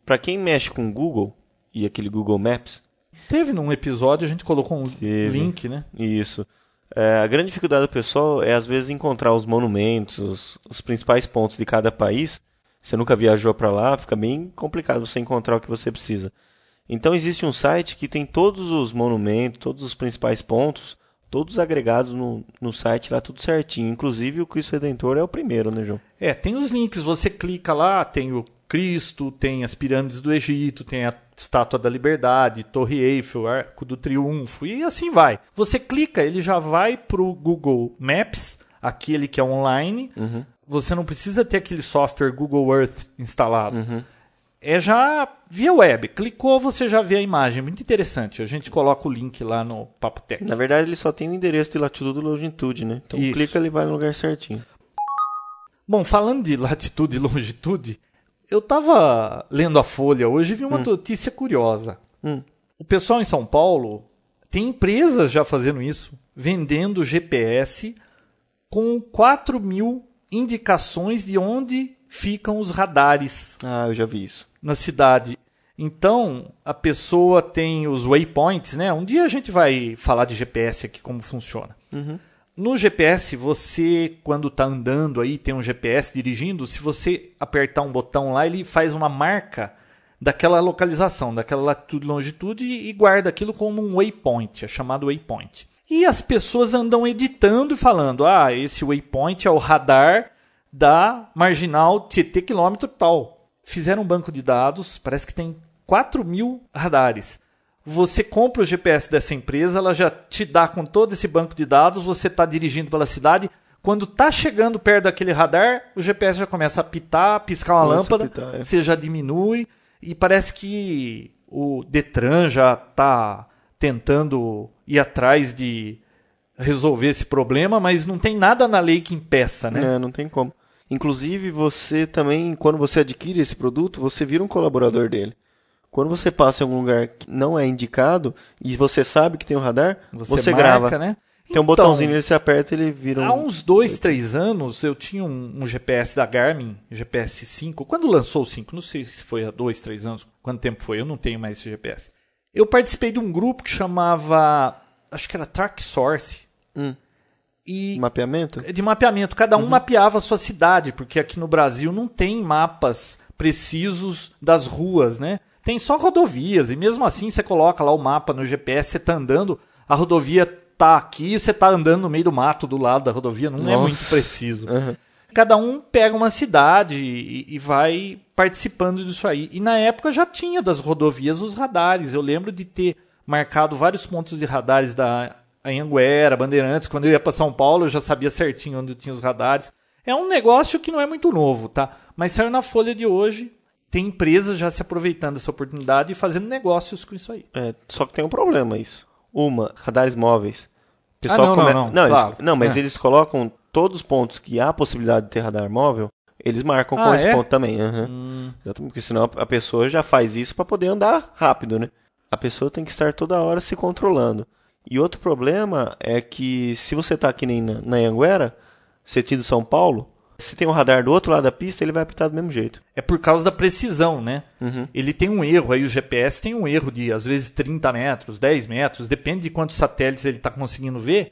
Pra 0.06 0.18
quem 0.18 0.38
mexe 0.38 0.70
com 0.70 0.92
Google 0.92 1.36
e 1.74 1.86
aquele 1.86 2.10
Google 2.10 2.38
Maps, 2.38 2.84
Teve 3.28 3.54
num 3.54 3.72
episódio, 3.72 4.26
a 4.26 4.30
gente 4.30 4.44
colocou 4.44 4.78
um 4.78 4.84
Teve. 4.84 5.38
link, 5.38 5.70
né? 5.70 5.86
Isso. 5.98 6.46
É, 6.96 7.18
a 7.18 7.28
grande 7.28 7.48
dificuldade 7.48 7.88
do 7.88 7.92
pessoal 7.92 8.44
é 8.44 8.54
às 8.54 8.66
vezes 8.66 8.90
encontrar 8.90 9.34
os 9.34 9.46
monumentos, 9.46 10.60
os, 10.70 10.82
principais 10.82 11.26
pontos 11.26 11.58
de 11.58 11.66
cada 11.66 11.92
país. 11.92 12.40
Você 12.82 12.96
nunca 12.96 13.16
viajou 13.16 13.54
para 13.54 13.72
lá, 13.72 13.98
fica 13.98 14.16
bem 14.16 14.52
complicado 14.56 15.06
você 15.06 15.20
encontrar 15.20 15.56
o 15.56 15.62
que 15.62 15.70
você 15.70 15.92
precisa. 15.92 16.32
Então 16.88 17.16
existe 17.16 17.46
um 17.46 17.54
site 17.54 17.96
que 17.96 18.08
tem 18.08 18.26
todos 18.26 18.70
os 18.70 18.92
monumentos, 18.92 19.60
todos 19.60 19.84
os 19.84 19.94
principais 19.94 20.42
pontos, 20.42 20.98
todos 21.32 21.58
agregados 21.58 22.12
no, 22.12 22.44
no 22.62 22.72
site 22.72 23.12
lá, 23.12 23.22
tudo 23.22 23.42
certinho. 23.42 23.92
Inclusive 23.92 24.42
o 24.42 24.46
Cristo 24.46 24.74
Redentor 24.74 25.18
é 25.18 25.24
o 25.24 25.28
primeiro, 25.28 25.74
né, 25.74 25.84
João? 25.84 26.00
É, 26.20 26.34
tem 26.34 26.56
os 26.56 26.70
links, 26.70 27.02
você 27.02 27.30
clica 27.30 27.74
lá, 27.74 28.06
tem 28.06 28.34
o 28.34 28.46
Cristo, 28.68 29.32
tem 29.32 29.64
as 29.64 29.74
pirâmides 29.74 30.22
do 30.22 30.34
Egito, 30.34 30.84
tem 30.84 31.06
a 31.06 31.12
Estátua 31.36 31.80
da 31.80 31.90
Liberdade, 31.90 32.64
Torre 32.64 33.00
Eiffel, 33.00 33.48
Arco 33.48 33.86
do 33.86 33.98
Triunfo 33.98 34.66
e 34.66 34.84
assim 34.84 35.12
vai. 35.12 35.40
Você 35.56 35.80
clica, 35.80 36.22
ele 36.22 36.42
já 36.42 36.60
vai 36.60 36.96
pro 36.96 37.34
Google 37.34 37.96
Maps, 38.00 38.60
aquele 38.82 39.28
que 39.28 39.40
é 39.40 39.44
online. 39.44 40.12
Você 40.68 40.96
não 40.96 41.04
precisa 41.04 41.44
ter 41.44 41.58
aquele 41.58 41.82
software 41.82 42.32
Google 42.32 42.74
Earth 42.74 43.08
instalado. 43.18 44.06
É 44.62 44.80
já 44.80 45.28
via 45.50 45.74
web. 45.74 46.08
Clicou, 46.08 46.58
você 46.58 46.88
já 46.88 47.02
vê 47.02 47.18
a 47.18 47.22
imagem. 47.22 47.62
Muito 47.62 47.82
interessante. 47.82 48.42
A 48.42 48.46
gente 48.46 48.72
coloca 48.72 49.08
o 49.08 49.12
link 49.12 49.44
lá 49.44 49.62
no 49.62 49.88
Papo 50.00 50.22
Tech. 50.22 50.42
Na 50.44 50.56
verdade 50.56 50.88
ele 50.88 50.96
só 50.96 51.12
tem 51.12 51.30
o 51.30 51.34
endereço 51.34 51.72
de 51.72 51.78
latitude 51.78 52.20
e 52.20 52.22
longitude, 52.22 52.86
né? 52.86 53.02
Então 53.06 53.20
Isso. 53.20 53.34
clica 53.34 53.58
ele 53.58 53.70
vai 53.70 53.86
no 53.86 53.92
lugar 53.92 54.14
certinho. 54.14 54.64
Bom, 55.86 56.06
falando 56.06 56.44
de 56.44 56.56
latitude 56.56 57.18
e 57.18 57.20
longitude, 57.20 58.00
eu 58.50 58.60
estava 58.60 59.46
lendo 59.50 59.80
a 59.80 59.84
Folha 59.84 60.28
hoje 60.30 60.54
e 60.54 60.56
vi 60.56 60.66
uma 60.66 60.78
notícia 60.80 61.32
curiosa. 61.32 61.98
Hum. 62.24 62.42
O 62.78 62.84
pessoal 62.84 63.22
em 63.22 63.26
São 63.26 63.46
Paulo 63.46 64.04
tem 64.50 64.70
empresas 64.70 65.32
já 65.32 65.44
fazendo 65.44 65.82
isso, 65.82 66.14
vendendo 66.36 67.04
GPS 67.06 67.96
com 68.70 69.00
4 69.00 69.60
mil 69.60 70.06
indicações 70.32 71.26
de 71.26 71.38
onde 71.38 71.96
ficam 72.08 72.60
os 72.60 72.70
radares 72.72 73.58
Ah, 73.64 73.86
eu 73.88 73.94
já 73.94 74.06
vi 74.06 74.24
isso. 74.26 74.48
na 74.62 74.76
cidade. 74.76 75.38
Então, 75.78 76.52
a 76.64 76.74
pessoa 76.74 77.42
tem 77.42 77.88
os 77.88 78.06
waypoints, 78.06 78.78
né? 78.78 78.94
Um 78.94 79.04
dia 79.04 79.24
a 79.24 79.28
gente 79.28 79.50
vai 79.52 79.96
falar 79.96 80.26
de 80.26 80.36
GPS 80.36 80.86
aqui, 80.86 81.02
como 81.02 81.22
funciona. 81.24 81.76
No 82.56 82.78
GPS, 82.78 83.36
você, 83.36 84.18
quando 84.24 84.48
está 84.48 84.66
andando 84.66 85.20
aí, 85.22 85.40
tem 85.40 85.56
um 85.56 85.62
GPS 85.62 86.14
dirigindo, 86.14 86.68
se 86.68 86.80
você 86.80 87.32
apertar 87.40 87.82
um 87.82 87.92
botão 87.92 88.32
lá, 88.32 88.46
ele 88.46 88.64
faz 88.64 88.94
uma 88.94 89.10
marca 89.10 89.74
daquela 90.22 90.60
localização, 90.60 91.34
daquela 91.34 91.64
latitude 91.64 92.06
e 92.06 92.08
longitude 92.08 92.66
e 92.66 92.94
guarda 92.94 93.30
aquilo 93.30 93.54
como 93.54 93.82
um 93.82 93.96
waypoint, 93.96 94.64
é 94.64 94.68
chamado 94.68 95.08
waypoint. 95.08 95.68
E 95.90 96.06
as 96.06 96.22
pessoas 96.22 96.76
andam 96.76 97.08
editando 97.08 97.74
e 97.74 97.78
falando: 97.78 98.26
ah, 98.26 98.54
esse 98.54 98.86
waypoint 98.86 99.48
é 99.48 99.52
o 99.52 99.58
radar 99.58 100.32
da 100.72 101.32
marginal 101.34 102.08
Tietê 102.08 102.42
quilômetro 102.42 102.88
tal. 102.88 103.50
Fizeram 103.64 104.04
um 104.04 104.08
banco 104.08 104.32
de 104.32 104.44
dados, 104.44 105.00
parece 105.00 105.26
que 105.26 105.34
tem 105.34 105.56
4 105.88 106.24
mil 106.24 106.62
radares. 106.74 107.40
Você 107.86 108.24
compra 108.24 108.62
o 108.62 108.66
GPS 108.66 109.12
dessa 109.12 109.34
empresa, 109.34 109.80
ela 109.80 109.94
já 109.94 110.10
te 110.10 110.46
dá 110.46 110.68
com 110.68 110.86
todo 110.86 111.14
esse 111.14 111.28
banco 111.28 111.54
de 111.54 111.66
dados, 111.66 112.06
você 112.06 112.28
está 112.28 112.46
dirigindo 112.46 112.90
pela 112.90 113.06
cidade. 113.06 113.50
Quando 113.82 114.06
está 114.06 114.32
chegando 114.32 114.80
perto 114.80 115.04
daquele 115.04 115.34
radar, 115.34 115.84
o 115.94 116.02
GPS 116.02 116.40
já 116.40 116.48
começa 116.48 116.80
a 116.80 116.84
pitar, 116.84 117.42
piscar 117.42 117.74
uma 117.74 117.82
Começa 117.82 117.96
a 117.96 118.02
lâmpada, 118.02 118.30
pitar, 118.30 118.56
é. 118.56 118.64
você 118.64 118.82
já 118.82 118.96
diminui. 118.96 119.68
E 120.02 120.16
parece 120.16 120.54
que 120.54 121.32
o 121.48 121.84
Detran 121.84 122.48
já 122.48 122.74
está 122.74 123.48
tentando 123.78 124.70
ir 124.88 125.00
atrás 125.00 125.54
de 125.54 126.00
resolver 126.58 127.08
esse 127.08 127.26
problema, 127.26 127.80
mas 127.80 128.06
não 128.06 128.18
tem 128.18 128.38
nada 128.38 128.68
na 128.68 128.80
lei 128.80 129.02
que 129.02 129.14
impeça, 129.14 129.70
né? 129.70 129.82
Não, 129.82 130.00
não 130.00 130.12
tem 130.12 130.30
como. 130.30 130.54
Inclusive, 130.90 131.52
você 131.52 132.08
também, 132.08 132.56
quando 132.56 132.78
você 132.78 133.02
adquire 133.02 133.40
esse 133.40 133.56
produto, 133.56 134.00
você 134.00 134.26
vira 134.26 134.44
um 134.44 134.48
colaborador 134.48 135.10
dele. 135.10 135.36
Quando 135.94 136.10
você 136.10 136.32
passa 136.32 136.64
em 136.64 136.66
algum 136.66 136.80
lugar 136.80 137.08
que 137.08 137.30
não 137.30 137.58
é 137.58 137.68
indicado 137.68 138.34
e 138.60 138.76
você 138.76 139.04
sabe 139.04 139.38
que 139.38 139.46
tem 139.46 139.56
um 139.56 139.60
radar, 139.60 140.00
você, 140.12 140.50
marca, 140.50 140.58
grava. 140.58 140.98
né? 140.98 141.16
Tem 141.46 141.52
um 141.52 141.52
Então, 141.52 141.64
botãozinho, 141.64 142.10
ele 142.10 142.22
se 142.24 142.34
aperta 142.34 142.74
ele 142.74 142.90
vira 142.92 143.22
um... 143.22 143.26
Há 143.26 143.34
uns 143.34 143.62
dois, 143.62 144.00
três 144.00 144.36
anos, 144.36 144.82
eu 144.82 144.96
tinha 144.96 145.24
um, 145.24 145.60
um 145.62 145.68
GPS 145.68 146.16
da 146.16 146.26
Garmin, 146.26 146.76
GPS 146.90 147.46
5. 147.46 147.86
Quando 147.86 148.08
lançou 148.08 148.42
o 148.42 148.46
5, 148.46 148.74
não 148.74 148.82
sei 148.82 149.06
se 149.06 149.24
foi 149.24 149.46
há 149.46 149.52
dois, 149.52 149.82
três 149.82 150.04
anos, 150.04 150.28
quanto 150.42 150.62
tempo 150.62 150.82
foi, 150.82 151.00
eu 151.00 151.06
não 151.06 151.16
tenho 151.16 151.40
mais 151.40 151.60
esse 151.60 151.70
GPS. 151.70 152.10
Eu 152.52 152.66
participei 152.66 153.12
de 153.12 153.20
um 153.20 153.32
grupo 153.32 153.62
que 153.62 153.70
chamava, 153.70 154.76
acho 155.12 155.30
que 155.30 155.38
era 155.38 155.46
Track 155.46 155.84
Source. 155.84 156.42
Hum. 156.76 156.96
E 157.68 158.00
mapeamento. 158.00 158.62
de 158.74 158.82
mapeamento. 158.82 159.36
Cada 159.36 159.58
um 159.58 159.68
mapeava 159.68 160.18
a 160.18 160.22
sua 160.22 160.40
cidade, 160.40 160.92
porque 160.92 161.20
aqui 161.20 161.40
no 161.40 161.48
Brasil 161.48 161.92
não 161.92 162.08
tem 162.08 162.42
mapas 162.42 163.20
precisos 163.38 164.32
das 164.42 164.66
ruas, 164.66 165.20
né? 165.20 165.40
Tem 165.64 165.80
só 165.80 165.98
rodovias, 165.98 166.72
e 166.72 166.76
mesmo 166.76 167.06
assim 167.06 167.30
você 167.30 167.42
coloca 167.42 167.84
lá 167.84 167.92
o 167.92 167.98
mapa 167.98 168.34
no 168.34 168.46
GPS, 168.46 168.92
você 168.92 169.00
tá 169.00 169.14
andando, 169.14 169.58
a 169.88 169.96
rodovia 169.96 170.46
tá 170.78 170.98
aqui, 170.98 171.40
você 171.40 171.54
tá 171.54 171.70
andando 171.70 172.02
no 172.02 172.10
meio 172.10 172.26
do 172.26 172.32
mato 172.32 172.68
do 172.68 172.78
lado 172.78 173.06
da 173.06 173.12
rodovia, 173.12 173.50
não 173.50 173.60
é 173.60 173.74
Nossa. 173.74 173.80
muito 173.80 174.06
preciso. 174.10 174.68
Cada 175.34 175.56
um 175.56 175.80
pega 175.80 176.16
uma 176.16 176.30
cidade 176.30 176.96
e, 176.96 177.46
e 177.48 177.58
vai 177.58 178.20
participando 178.36 179.04
disso 179.04 179.28
aí. 179.28 179.50
E 179.52 179.60
na 179.60 179.78
época 179.78 180.12
já 180.12 180.26
tinha 180.26 180.62
das 180.62 180.80
rodovias 180.80 181.42
os 181.42 181.56
radares. 181.56 182.14
Eu 182.14 182.22
lembro 182.22 182.52
de 182.52 182.66
ter 182.66 182.96
marcado 183.26 183.76
vários 183.76 184.06
pontos 184.06 184.38
de 184.38 184.46
radares 184.46 184.94
da 184.94 185.36
Anhanguera, 185.66 186.38
Bandeirantes. 186.38 186.88
Quando 186.88 187.06
eu 187.06 187.12
ia 187.12 187.20
para 187.20 187.32
São 187.32 187.52
Paulo, 187.52 187.86
eu 187.86 187.90
já 187.90 188.00
sabia 188.00 188.30
certinho 188.30 188.80
onde 188.80 188.94
tinha 188.94 189.14
os 189.14 189.22
radares. 189.22 189.72
É 190.06 190.14
um 190.14 190.28
negócio 190.28 190.80
que 190.80 190.92
não 190.92 191.02
é 191.02 191.08
muito 191.08 191.32
novo, 191.32 191.68
tá? 191.68 191.90
Mas 192.16 192.34
saiu 192.34 192.50
na 192.50 192.62
Folha 192.62 192.94
de 192.94 193.08
hoje. 193.08 193.52
Tem 193.94 194.08
empresas 194.08 194.58
já 194.58 194.72
se 194.72 194.82
aproveitando 194.82 195.36
dessa 195.36 195.52
oportunidade 195.52 196.12
e 196.12 196.16
fazendo 196.16 196.48
negócios 196.48 197.06
com 197.06 197.14
isso 197.14 197.32
aí. 197.32 197.46
É, 197.54 197.76
só 197.88 198.08
que 198.08 198.14
tem 198.14 198.26
um 198.26 198.30
problema 198.30 198.76
isso. 198.76 199.08
Uma, 199.32 199.72
radares 199.76 200.16
móveis. 200.16 200.68
O 201.24 201.32
Ah, 201.32 201.38
não, 201.38 201.46
não, 201.46 201.56
come- 201.56 201.74
não, 201.92 202.06
eles- 202.08 202.18
claro. 202.20 202.36
não, 202.40 202.56
mas 202.56 202.76
É. 202.76 202.80
eles 202.80 202.98
colocam 202.98 203.52
todos 203.72 203.98
os 203.98 204.02
pontos 204.02 204.40
que 204.40 204.60
há 204.60 204.74
possibilidade 204.74 205.28
de 205.28 205.32
ter 205.32 205.42
radar 205.42 205.70
móvel, 205.70 206.10
eles 206.44 206.64
marcam 206.64 206.98
com 206.98 207.04
Ah, 207.04 207.16
esse 207.16 207.28
é? 207.28 207.36
ponto 207.36 207.48
também. 207.48 207.80
aham. 207.80 208.54
Exatamente, 208.66 208.90
porque 208.90 209.00
senão 209.02 209.24
a 209.36 209.46
pessoa 209.46 209.88
já 209.88 210.02
faz 210.02 210.36
isso 210.36 210.56
para 210.56 210.66
poder 210.66 210.88
andar 210.88 211.32
rápido, 211.36 211.78
né? 211.78 211.90
A 212.32 212.36
pessoa 212.36 212.72
tem 212.72 212.84
que 212.84 212.90
estar 212.90 213.14
toda 213.14 213.40
hora 213.42 213.62
se 213.62 213.76
controlando. 213.76 214.48
E 214.90 215.00
outro 215.00 215.22
problema 215.22 215.96
é 216.00 216.20
que 216.20 216.76
se 216.76 216.96
você 216.96 217.16
tá 217.16 217.30
aqui 217.30 217.46
na, 217.46 217.80
na 217.82 217.98
Anhanguera, 217.98 218.58
sentido 219.04 219.44
São 219.44 219.64
Paulo, 219.64 220.10
se 220.38 220.56
tem 220.56 220.68
um 220.68 220.72
radar 220.72 221.04
do 221.04 221.12
outro 221.12 221.32
lado 221.32 221.44
da 221.44 221.52
pista, 221.52 221.84
ele 221.84 221.92
vai 221.92 222.04
apitar 222.04 222.30
do 222.30 222.36
mesmo 222.36 222.52
jeito. 222.52 222.82
É 222.96 223.02
por 223.02 223.20
causa 223.20 223.44
da 223.44 223.52
precisão, 223.52 224.22
né? 224.22 224.44
Uhum. 224.60 224.88
Ele 224.94 225.14
tem 225.14 225.30
um 225.30 225.44
erro 225.44 225.74
aí, 225.74 225.84
o 225.84 225.88
GPS 225.88 226.42
tem 226.42 226.54
um 226.54 226.68
erro 226.68 226.92
de 226.92 227.12
às 227.12 227.26
vezes 227.26 227.50
30 227.50 227.94
metros, 227.94 228.40
10 228.40 228.68
metros, 228.68 229.08
depende 229.08 229.42
de 229.42 229.50
quantos 229.50 229.76
satélites 229.76 230.26
ele 230.26 230.38
está 230.38 230.50
conseguindo 230.50 231.00
ver. 231.00 231.32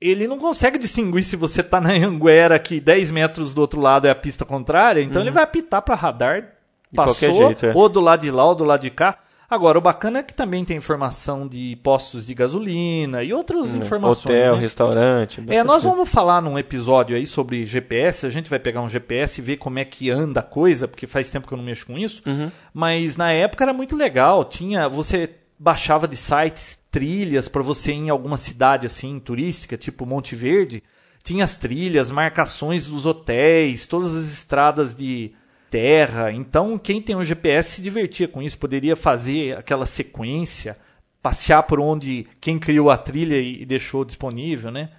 Ele 0.00 0.26
não 0.26 0.38
consegue 0.38 0.78
distinguir 0.78 1.22
se 1.22 1.36
você 1.36 1.60
está 1.60 1.80
na 1.80 1.92
Anguera 1.92 2.58
que 2.58 2.80
10 2.80 3.10
metros 3.10 3.54
do 3.54 3.60
outro 3.60 3.80
lado 3.80 4.06
é 4.06 4.10
a 4.10 4.14
pista 4.14 4.44
contrária, 4.44 5.00
então 5.00 5.22
ele 5.22 5.30
vai 5.30 5.44
apitar 5.44 5.80
para 5.82 5.94
radar, 5.94 6.54
Uhum. 6.94 7.04
De 7.04 7.10
passou, 7.10 7.46
jeito, 7.48 7.66
é. 7.66 7.72
ou 7.74 7.88
do 7.88 8.00
lado 8.00 8.20
de 8.20 8.30
lá 8.30 8.44
ou 8.44 8.54
do 8.54 8.64
lado 8.64 8.80
de 8.80 8.90
cá. 8.90 9.18
Agora, 9.54 9.78
o 9.78 9.80
bacana 9.80 10.18
é 10.18 10.22
que 10.24 10.34
também 10.34 10.64
tem 10.64 10.76
informação 10.76 11.46
de 11.46 11.78
postos 11.80 12.26
de 12.26 12.34
gasolina 12.34 13.22
e 13.22 13.32
outras 13.32 13.76
informações. 13.76 14.34
Hum, 14.34 14.38
Hotel, 14.38 14.56
né? 14.56 14.60
restaurante. 14.60 15.40
É, 15.46 15.62
nós 15.62 15.82
coisa. 15.82 15.90
vamos 15.90 16.10
falar 16.10 16.42
num 16.42 16.58
episódio 16.58 17.16
aí 17.16 17.24
sobre 17.24 17.64
GPS. 17.64 18.26
A 18.26 18.30
gente 18.30 18.50
vai 18.50 18.58
pegar 18.58 18.82
um 18.82 18.88
GPS 18.88 19.40
e 19.40 19.44
ver 19.44 19.58
como 19.58 19.78
é 19.78 19.84
que 19.84 20.10
anda 20.10 20.40
a 20.40 20.42
coisa, 20.42 20.88
porque 20.88 21.06
faz 21.06 21.30
tempo 21.30 21.46
que 21.46 21.54
eu 21.54 21.58
não 21.58 21.64
mexo 21.64 21.86
com 21.86 21.96
isso. 21.96 22.20
Uhum. 22.26 22.50
Mas 22.72 23.16
na 23.16 23.30
época 23.30 23.62
era 23.62 23.72
muito 23.72 23.94
legal. 23.94 24.44
Tinha, 24.44 24.88
você 24.88 25.30
baixava 25.56 26.08
de 26.08 26.16
sites 26.16 26.80
trilhas 26.90 27.48
para 27.48 27.62
você 27.62 27.92
ir 27.92 27.98
em 27.98 28.10
alguma 28.10 28.36
cidade 28.36 28.86
assim 28.86 29.20
turística, 29.20 29.76
tipo 29.76 30.04
Monte 30.04 30.34
Verde. 30.34 30.82
Tinha 31.22 31.44
as 31.44 31.54
trilhas, 31.54 32.10
marcações 32.10 32.88
dos 32.88 33.06
hotéis, 33.06 33.86
todas 33.86 34.16
as 34.16 34.32
estradas 34.32 34.96
de 34.96 35.32
terra. 35.74 36.30
Então, 36.30 36.78
quem 36.78 37.02
tem 37.02 37.16
um 37.16 37.24
GPS 37.24 37.72
se 37.72 37.82
divertia 37.82 38.28
com 38.28 38.40
isso, 38.40 38.56
poderia 38.56 38.94
fazer 38.94 39.58
aquela 39.58 39.86
sequência, 39.86 40.76
passear 41.20 41.64
por 41.64 41.80
onde 41.80 42.28
quem 42.40 42.60
criou 42.60 42.92
a 42.92 42.96
trilha 42.96 43.40
e 43.40 43.66
deixou 43.66 44.04
disponível, 44.04 44.70
né? 44.70 44.90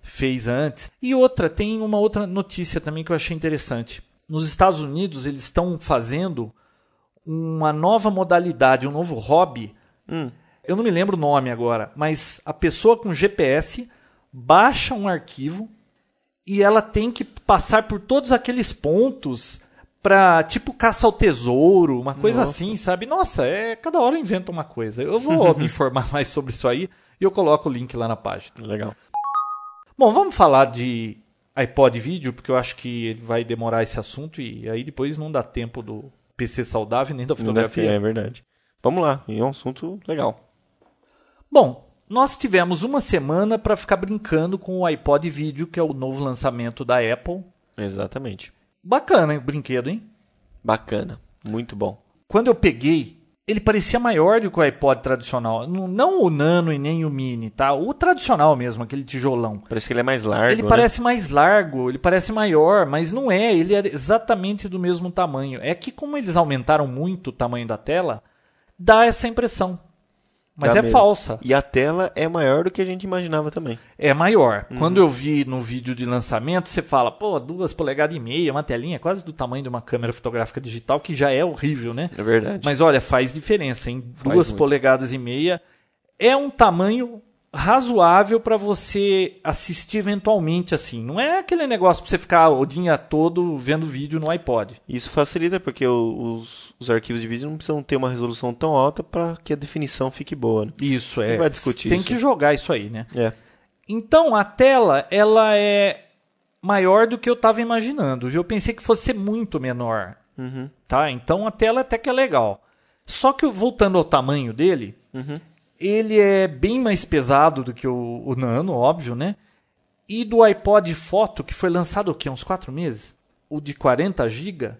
Fez 0.00 0.46
antes. 0.46 0.88
E 1.02 1.16
outra, 1.16 1.50
tem 1.50 1.80
uma 1.80 1.98
outra 1.98 2.28
notícia 2.28 2.80
também 2.80 3.02
que 3.02 3.10
eu 3.10 3.16
achei 3.16 3.36
interessante. 3.36 4.04
Nos 4.28 4.46
Estados 4.46 4.78
Unidos, 4.78 5.26
eles 5.26 5.42
estão 5.42 5.80
fazendo 5.80 6.52
uma 7.26 7.72
nova 7.72 8.08
modalidade, 8.08 8.86
um 8.86 8.92
novo 8.92 9.16
hobby. 9.16 9.74
Eu 10.62 10.76
não 10.76 10.84
me 10.84 10.92
lembro 10.92 11.16
o 11.16 11.20
nome 11.20 11.50
agora, 11.50 11.90
mas 11.96 12.40
a 12.44 12.54
pessoa 12.54 12.96
com 12.96 13.12
GPS 13.12 13.90
baixa 14.32 14.94
um 14.94 15.08
arquivo 15.08 15.68
e 16.46 16.62
ela 16.62 16.80
tem 16.80 17.10
que 17.10 17.24
passar 17.24 17.88
por 17.88 17.98
todos 17.98 18.30
aqueles 18.30 18.72
pontos 18.72 19.68
pra, 20.02 20.42
tipo, 20.42 20.72
caça 20.72 21.06
ao 21.06 21.12
tesouro, 21.12 22.00
uma 22.00 22.14
coisa 22.14 22.40
Nossa. 22.40 22.52
assim, 22.52 22.76
sabe? 22.76 23.06
Nossa, 23.06 23.44
é 23.44 23.76
cada 23.76 24.00
hora 24.00 24.18
inventa 24.18 24.50
uma 24.50 24.64
coisa. 24.64 25.02
Eu 25.02 25.18
vou 25.18 25.54
me 25.56 25.64
informar 25.66 26.10
mais 26.12 26.28
sobre 26.28 26.52
isso 26.52 26.66
aí 26.66 26.88
e 27.20 27.24
eu 27.24 27.30
coloco 27.30 27.68
o 27.68 27.72
link 27.72 27.96
lá 27.96 28.08
na 28.08 28.16
página. 28.16 28.66
Legal. 28.66 28.94
Bom, 29.96 30.12
vamos 30.12 30.34
falar 30.34 30.66
de 30.66 31.18
iPod 31.54 31.98
vídeo, 32.00 32.32
porque 32.32 32.50
eu 32.50 32.56
acho 32.56 32.76
que 32.76 33.06
ele 33.06 33.20
vai 33.20 33.44
demorar 33.44 33.82
esse 33.82 33.98
assunto 34.00 34.40
e 34.40 34.68
aí 34.68 34.82
depois 34.82 35.18
não 35.18 35.30
dá 35.30 35.42
tempo 35.42 35.82
do 35.82 36.10
PC 36.36 36.64
saudável 36.64 37.14
nem 37.14 37.26
da 37.26 37.36
fotografia. 37.36 37.90
É 37.90 37.98
verdade. 37.98 38.44
Vamos 38.82 39.02
lá, 39.02 39.22
é 39.28 39.44
um 39.44 39.50
assunto 39.50 40.00
legal. 40.08 40.50
Bom, 41.52 41.90
nós 42.08 42.36
tivemos 42.36 42.82
uma 42.82 43.00
semana 43.00 43.58
para 43.58 43.76
ficar 43.76 43.96
brincando 43.96 44.58
com 44.58 44.78
o 44.78 44.86
iPod 44.86 45.28
vídeo, 45.28 45.66
que 45.66 45.78
é 45.78 45.82
o 45.82 45.92
novo 45.92 46.24
lançamento 46.24 46.84
da 46.84 46.98
Apple. 46.98 47.44
Exatamente. 47.76 48.52
Bacana 48.82 49.34
hein, 49.34 49.38
o 49.38 49.42
brinquedo, 49.42 49.90
hein? 49.90 50.02
Bacana. 50.62 51.20
Muito 51.48 51.74
bom. 51.76 52.02
Quando 52.26 52.48
eu 52.48 52.54
peguei, 52.54 53.20
ele 53.46 53.60
parecia 53.60 53.98
maior 53.98 54.40
do 54.40 54.50
que 54.50 54.58
o 54.58 54.62
iPod 54.62 55.02
tradicional. 55.02 55.66
Não, 55.66 56.22
o 56.22 56.30
Nano 56.30 56.72
e 56.72 56.78
nem 56.78 57.04
o 57.04 57.10
Mini, 57.10 57.50
tá? 57.50 57.72
O 57.72 57.92
tradicional 57.92 58.54
mesmo, 58.54 58.82
aquele 58.84 59.02
tijolão. 59.02 59.58
Parece 59.68 59.86
que 59.86 59.92
ele 59.92 60.00
é 60.00 60.04
mais 60.04 60.24
largo. 60.24 60.52
Ele 60.52 60.62
né? 60.62 60.68
parece 60.68 61.00
mais 61.00 61.30
largo, 61.30 61.88
ele 61.88 61.98
parece 61.98 62.32
maior, 62.32 62.86
mas 62.86 63.10
não 63.10 63.30
é. 63.30 63.52
Ele 63.52 63.74
é 63.74 63.86
exatamente 63.86 64.68
do 64.68 64.78
mesmo 64.78 65.10
tamanho. 65.10 65.58
É 65.62 65.74
que 65.74 65.90
como 65.90 66.16
eles 66.16 66.36
aumentaram 66.36 66.86
muito 66.86 67.28
o 67.28 67.32
tamanho 67.32 67.66
da 67.66 67.76
tela, 67.76 68.22
dá 68.78 69.04
essa 69.04 69.26
impressão. 69.26 69.78
Mas 70.56 70.76
é 70.76 70.82
mesmo. 70.82 70.90
falsa. 70.90 71.38
E 71.42 71.54
a 71.54 71.62
tela 71.62 72.12
é 72.14 72.28
maior 72.28 72.64
do 72.64 72.70
que 72.70 72.82
a 72.82 72.84
gente 72.84 73.04
imaginava 73.04 73.50
também. 73.50 73.78
É 73.96 74.12
maior. 74.12 74.66
Uhum. 74.70 74.76
Quando 74.76 74.98
eu 74.98 75.08
vi 75.08 75.44
no 75.44 75.60
vídeo 75.60 75.94
de 75.94 76.04
lançamento, 76.04 76.68
você 76.68 76.82
fala, 76.82 77.10
pô, 77.10 77.38
duas 77.40 77.72
polegadas 77.72 78.14
e 78.14 78.20
meia, 78.20 78.52
uma 78.52 78.62
telinha 78.62 78.98
quase 78.98 79.24
do 79.24 79.32
tamanho 79.32 79.62
de 79.62 79.68
uma 79.68 79.80
câmera 79.80 80.12
fotográfica 80.12 80.60
digital, 80.60 81.00
que 81.00 81.14
já 81.14 81.30
é 81.30 81.44
horrível, 81.44 81.94
né? 81.94 82.10
É 82.16 82.22
verdade. 82.22 82.60
Mas 82.64 82.80
olha, 82.80 83.00
faz 83.00 83.32
diferença, 83.32 83.90
em 83.90 84.00
duas 84.22 84.48
muito. 84.48 84.58
polegadas 84.58 85.12
e 85.12 85.18
meia. 85.18 85.62
É 86.18 86.36
um 86.36 86.50
tamanho 86.50 87.22
razoável 87.52 88.38
para 88.38 88.56
você 88.56 89.38
assistir 89.42 89.98
eventualmente 89.98 90.74
assim. 90.74 91.02
Não 91.02 91.18
é 91.18 91.38
aquele 91.40 91.66
negócio 91.66 92.02
para 92.02 92.10
você 92.10 92.18
ficar 92.18 92.48
o 92.48 92.64
dia 92.64 92.96
todo 92.96 93.56
vendo 93.56 93.86
vídeo 93.86 94.20
no 94.20 94.30
iPod. 94.30 94.80
Isso 94.88 95.10
facilita 95.10 95.58
porque 95.58 95.86
os, 95.86 96.72
os 96.78 96.90
arquivos 96.90 97.20
de 97.20 97.26
vídeo 97.28 97.48
não 97.50 97.56
precisam 97.56 97.82
ter 97.82 97.96
uma 97.96 98.08
resolução 98.10 98.54
tão 98.54 98.72
alta 98.76 99.02
para 99.02 99.36
que 99.42 99.52
a 99.52 99.56
definição 99.56 100.10
fique 100.10 100.34
boa. 100.36 100.64
né? 100.64 100.70
Isso 100.80 101.20
é. 101.20 101.32
Não 101.32 101.38
vai 101.38 101.50
discutir 101.50 101.88
Tem 101.88 101.98
isso. 101.98 102.06
que 102.06 102.18
jogar 102.18 102.54
isso 102.54 102.72
aí, 102.72 102.88
né? 102.88 103.06
É. 103.14 103.32
Então 103.88 104.36
a 104.36 104.44
tela 104.44 105.06
ela 105.10 105.56
é 105.56 106.04
maior 106.62 107.06
do 107.08 107.18
que 107.18 107.28
eu 107.28 107.34
estava 107.34 107.60
imaginando. 107.60 108.28
viu? 108.28 108.40
Eu 108.40 108.44
pensei 108.44 108.72
que 108.74 108.82
fosse 108.82 109.02
ser 109.06 109.14
muito 109.14 109.58
menor, 109.58 110.14
Uhum. 110.38 110.70
tá? 110.86 111.10
Então 111.10 111.46
a 111.46 111.50
tela 111.50 111.80
até 111.80 111.98
que 111.98 112.08
é 112.08 112.12
legal. 112.12 112.62
Só 113.04 113.32
que 113.32 113.44
voltando 113.46 113.98
ao 113.98 114.04
tamanho 114.04 114.52
dele, 114.52 114.94
Uhum. 115.12 115.40
Ele 115.80 116.18
é 116.20 116.46
bem 116.46 116.78
mais 116.80 117.04
pesado 117.04 117.64
do 117.64 117.72
que 117.72 117.88
o, 117.88 118.22
o 118.26 118.34
Nano, 118.36 118.72
óbvio, 118.74 119.14
né? 119.14 119.34
E 120.08 120.24
do 120.24 120.42
iPod 120.42 120.92
Foto, 120.94 121.42
que 121.42 121.54
foi 121.54 121.70
lançado 121.70 122.10
o 122.10 122.14
quê? 122.14 122.28
Uns 122.28 122.44
4 122.44 122.70
meses? 122.72 123.16
O 123.48 123.60
de 123.60 123.74
40 123.74 124.28
GB, 124.28 124.72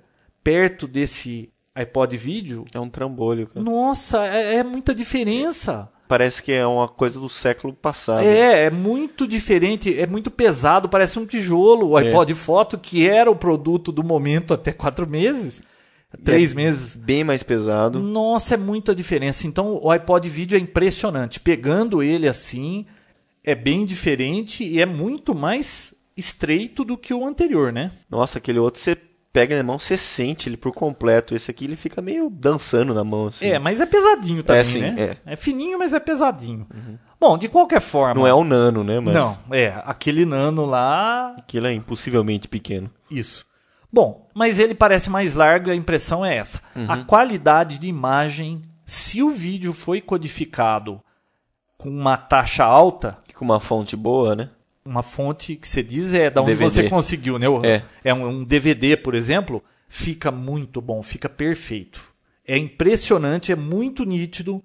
perto 0.45 0.87
desse 0.87 1.51
iPod 1.75 2.17
Vídeo, 2.17 2.65
É 2.75 2.81
um 2.81 2.89
trambolho. 2.89 3.47
cara. 3.47 3.65
nossa, 3.65 4.27
é, 4.27 4.57
é 4.57 4.65
muita 4.65 4.95
diferença. 4.95 5.89
Parece 6.09 6.43
que 6.43 6.51
é 6.53 6.67
uma 6.67 6.89
coisa 6.89 7.21
do 7.21 7.29
século 7.29 7.73
passado. 7.73 8.25
É, 8.25 8.65
é 8.65 8.71
muito 8.71 9.29
diferente, 9.29 9.97
é 9.97 10.07
muito 10.09 10.29
pesado, 10.29 10.89
parece 10.89 11.21
um 11.21 11.25
tijolo. 11.27 11.91
O 11.91 11.99
É. 11.99 12.09
iPod 12.09 12.35
Foto, 12.35 12.77
que 12.77 13.09
era 13.09 13.31
o 13.31 13.37
produto 13.37 13.93
do 13.93 14.03
momento 14.03 14.53
até 14.53 14.73
quatro 14.73 15.09
meses, 15.09 15.63
três 16.25 16.53
é 16.53 16.57
meses. 16.57 16.97
Bem 16.97 17.25
mais 17.25 17.43
pesado. 17.43 18.01
Nossa, 18.01 18.55
é 18.55 18.57
muita 18.57 18.95
diferença. 18.95 19.47
Então 19.47 19.79
o 19.83 19.91
iPod 19.91 20.29
Vídeo 20.29 20.57
é 20.57 20.61
impressionante. 20.61 21.41
Pegando 21.41 22.03
ele 22.03 22.29
assim, 22.29 22.87
é 23.45 23.55
bem 23.55 23.85
diferente 23.85 24.65
e 24.65 24.81
é 24.81 24.87
muito 24.87 25.35
mais 25.35 25.95
estreito 26.17 26.85
do 26.85 26.97
que 26.97 27.15
o 27.15 27.25
anterior, 27.25 27.73
né? 27.73 27.93
Nossa, 28.11 28.39
aquele 28.39 28.59
outro 28.59 28.81
você 28.81 28.97
pega 29.33 29.57
na 29.57 29.63
mão, 29.63 29.79
você 29.79 29.97
sente 29.97 30.49
ele 30.49 30.57
por 30.57 30.73
completo. 30.73 31.35
Esse 31.35 31.51
aqui 31.51 31.65
ele 31.65 31.77
fica 31.77 32.03
meio 32.03 32.29
dançando 32.29 32.93
na 32.93 33.05
mão. 33.05 33.29
Assim. 33.29 33.47
É, 33.47 33.59
mas 33.59 33.81
é 33.81 33.87
pesadinho 33.87 34.43
também, 34.43 34.65
sim, 34.65 34.81
né? 34.81 35.17
é. 35.25 35.37
fininho, 35.37 35.79
mas 35.79 35.95
é 35.95 36.01
pesadinho. 36.01 36.67
Bom, 37.19 37.37
de 37.37 37.49
qualquer 37.49 37.81
forma. 37.81 38.15
Não 38.15 38.27
é 38.27 38.35
o 38.35 38.43
nano, 38.43 38.83
né? 38.83 38.99
Mas 38.99 39.15
Não, 39.15 39.39
é. 39.53 39.75
Aquele 39.85 40.25
nano 40.25 40.65
lá, 40.65 41.35
Aquilo 41.39 41.67
é 41.67 41.73
impossivelmente 41.73 42.49
pequeno. 42.49 42.91
Isso. 43.11 43.45
Bom, 43.93 44.29
mas 44.35 44.59
ele 44.59 44.75
parece 44.75 45.11
mais 45.11 45.35
largo 45.35 45.69
e 45.69 45.73
a 45.73 45.75
impressão 45.75 46.25
é 46.25 46.37
essa. 46.37 46.61
A 46.89 46.99
qualidade 46.99 47.79
de 47.79 47.89
imagem, 47.89 48.63
se 48.85 49.23
o 49.23 49.31
vídeo 49.31 49.73
foi 49.73 50.01
codificado 50.01 51.01
com 51.77 51.89
uma 51.89 52.17
taxa 52.17 52.65
alta, 52.65 53.19
E 53.29 53.33
com 53.33 53.45
uma 53.45 53.59
fonte 53.61 53.97
boa, 53.97 54.37
né? 54.37 54.51
uma 54.85 55.03
fonte 55.03 55.57
que 55.57 55.67
você 55.69 55.83
diz 55.83 56.15
é 56.15 56.31
da 56.31 56.41
onde 56.41 56.53
DVD. 56.53 56.71
você 56.71 56.89
conseguiu, 56.89 57.39
né? 57.39 57.49
O- 57.49 57.63
É. 57.65 57.83
um, 58.15 58.27
um 58.29 58.45
DVD, 58.45 58.97
por 58.97 59.15
exemplo, 59.15 59.63
fica 59.89 60.31
muito 60.31 60.81
bom, 60.81 61.03
fica 61.03 61.29
perfeito. 61.29 62.13
É 62.47 62.57
impressionante, 62.57 63.53
é 63.53 63.57
muito 63.57 64.05
nítido. 64.05 64.63